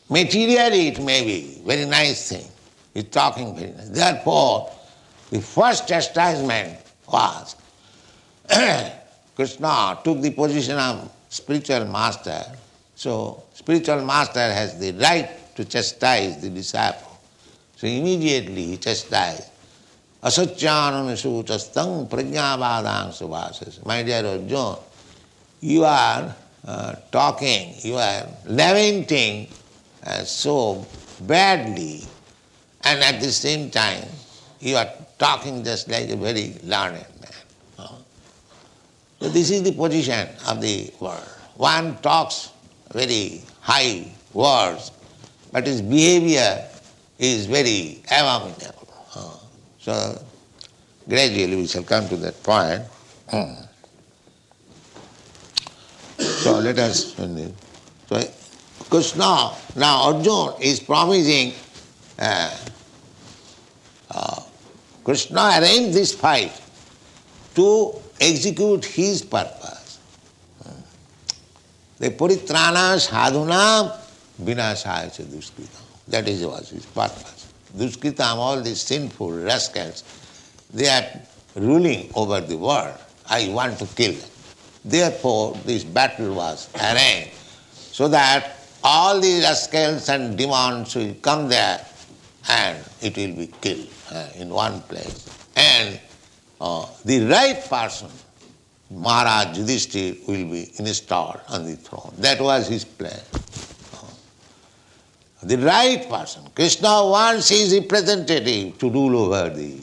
Materially, 0.08 0.88
it 0.88 1.00
may 1.00 1.24
be 1.24 1.62
very 1.64 1.84
nice 1.84 2.30
thing. 2.30 2.50
He's 3.00 3.08
talking 3.08 3.56
very 3.56 3.72
nice. 3.72 3.88
Therefore, 3.88 4.70
the 5.30 5.40
first 5.40 5.88
chastisement 5.88 6.76
was 7.10 7.56
Krishna 9.34 9.98
took 10.04 10.20
the 10.20 10.30
position 10.32 10.76
of 10.76 11.10
spiritual 11.30 11.86
master. 11.86 12.44
So, 12.94 13.42
spiritual 13.54 14.04
master 14.04 14.40
has 14.40 14.78
the 14.78 14.92
right 14.92 15.30
to 15.56 15.64
chastise 15.64 16.42
the 16.42 16.50
disciple. 16.50 17.18
So, 17.76 17.86
immediately 17.86 18.66
he 18.66 18.76
chastised. 18.76 19.48
Asacyananasutastam 20.22 22.06
pragyavadang 22.10 23.16
subhasas. 23.16 23.82
My 23.86 24.02
dear 24.02 24.26
Arjuna, 24.26 24.76
you 25.62 25.84
are 25.84 26.36
uh, 26.66 26.94
talking, 27.10 27.72
you 27.80 27.96
are 27.96 28.28
lamenting 28.44 29.48
uh, 30.04 30.24
so 30.24 30.84
badly, 31.22 32.04
and 32.84 33.02
at 33.02 33.20
the 33.20 33.30
same 33.30 33.70
time, 33.70 34.08
you 34.60 34.76
are 34.76 34.88
talking 35.18 35.62
just 35.64 35.88
like 35.88 36.08
a 36.10 36.16
very 36.16 36.54
learned 36.64 37.04
man. 37.20 37.88
So 39.20 39.28
this 39.28 39.50
is 39.50 39.62
the 39.62 39.72
position 39.72 40.28
of 40.48 40.60
the 40.60 40.90
world. 40.98 41.28
One 41.56 41.98
talks 41.98 42.50
very 42.92 43.42
high 43.60 44.10
words, 44.32 44.92
but 45.52 45.66
his 45.66 45.82
behavior 45.82 46.66
is 47.18 47.46
very 47.46 48.00
abominable. 48.10 48.88
So 49.78 50.22
gradually 51.08 51.56
we 51.56 51.66
shall 51.66 51.82
come 51.82 52.08
to 52.08 52.16
that 52.16 52.42
point. 52.42 52.82
So 56.18 56.58
let 56.60 56.78
us. 56.78 57.14
So 58.08 58.22
Krishna, 58.88 59.52
now 59.76 60.02
Arjuna 60.04 60.56
is 60.60 60.80
promising. 60.80 61.52
Uh, 62.20 62.54
Krishna 65.02 65.58
arranged 65.58 65.94
this 65.94 66.12
fight 66.14 66.52
to 67.54 67.94
execute 68.20 68.84
his 68.84 69.22
purpose. 69.22 69.98
The 71.98 72.10
puritrana 72.10 72.96
sadhuna 72.96 73.98
vinasaya 74.42 75.10
duskritam. 75.10 75.82
That 76.08 76.28
is 76.28 76.46
was 76.46 76.70
his 76.70 76.86
purpose. 76.86 77.52
Duskritam, 77.76 78.36
all 78.36 78.60
these 78.60 78.82
sinful 78.82 79.32
rascals, 79.32 80.04
they 80.72 80.88
are 80.88 81.06
ruling 81.56 82.10
over 82.14 82.40
the 82.40 82.56
world. 82.56 82.96
I 83.28 83.48
want 83.48 83.78
to 83.78 83.86
kill 83.86 84.12
them. 84.12 84.30
Therefore, 84.84 85.54
this 85.64 85.84
battle 85.84 86.34
was 86.34 86.68
arranged 86.74 87.32
so 87.72 88.08
that 88.08 88.56
all 88.82 89.20
the 89.20 89.40
rascals 89.40 90.08
and 90.08 90.38
demons 90.38 90.94
will 90.94 91.14
come 91.14 91.48
there 91.48 91.84
and 92.50 92.84
it 93.00 93.16
will 93.16 93.36
be 93.36 93.46
killed 93.60 93.88
uh, 94.10 94.28
in 94.34 94.50
one 94.50 94.80
place. 94.82 95.28
And 95.56 96.00
uh, 96.60 96.86
the 97.04 97.20
right 97.26 97.64
person, 97.64 98.10
Maharaj 98.90 99.56
Yudhishthir, 99.58 100.26
will 100.26 100.50
be 100.50 100.72
installed 100.78 101.40
on 101.48 101.64
the 101.64 101.76
throne. 101.76 102.12
That 102.18 102.40
was 102.40 102.68
his 102.68 102.84
plan. 102.84 103.20
Uh, 103.94 104.06
the 105.44 105.58
right 105.58 106.08
person. 106.08 106.42
Krishna 106.54 106.88
wants 106.88 107.48
his 107.48 107.72
representative 107.72 108.78
to 108.78 108.90
rule 108.90 109.16
over 109.24 109.48
the 109.54 109.80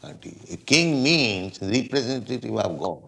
country. 0.00 0.36
A 0.52 0.56
king 0.56 1.02
means 1.02 1.58
representative 1.60 2.56
of 2.56 2.78
God. 2.78 3.02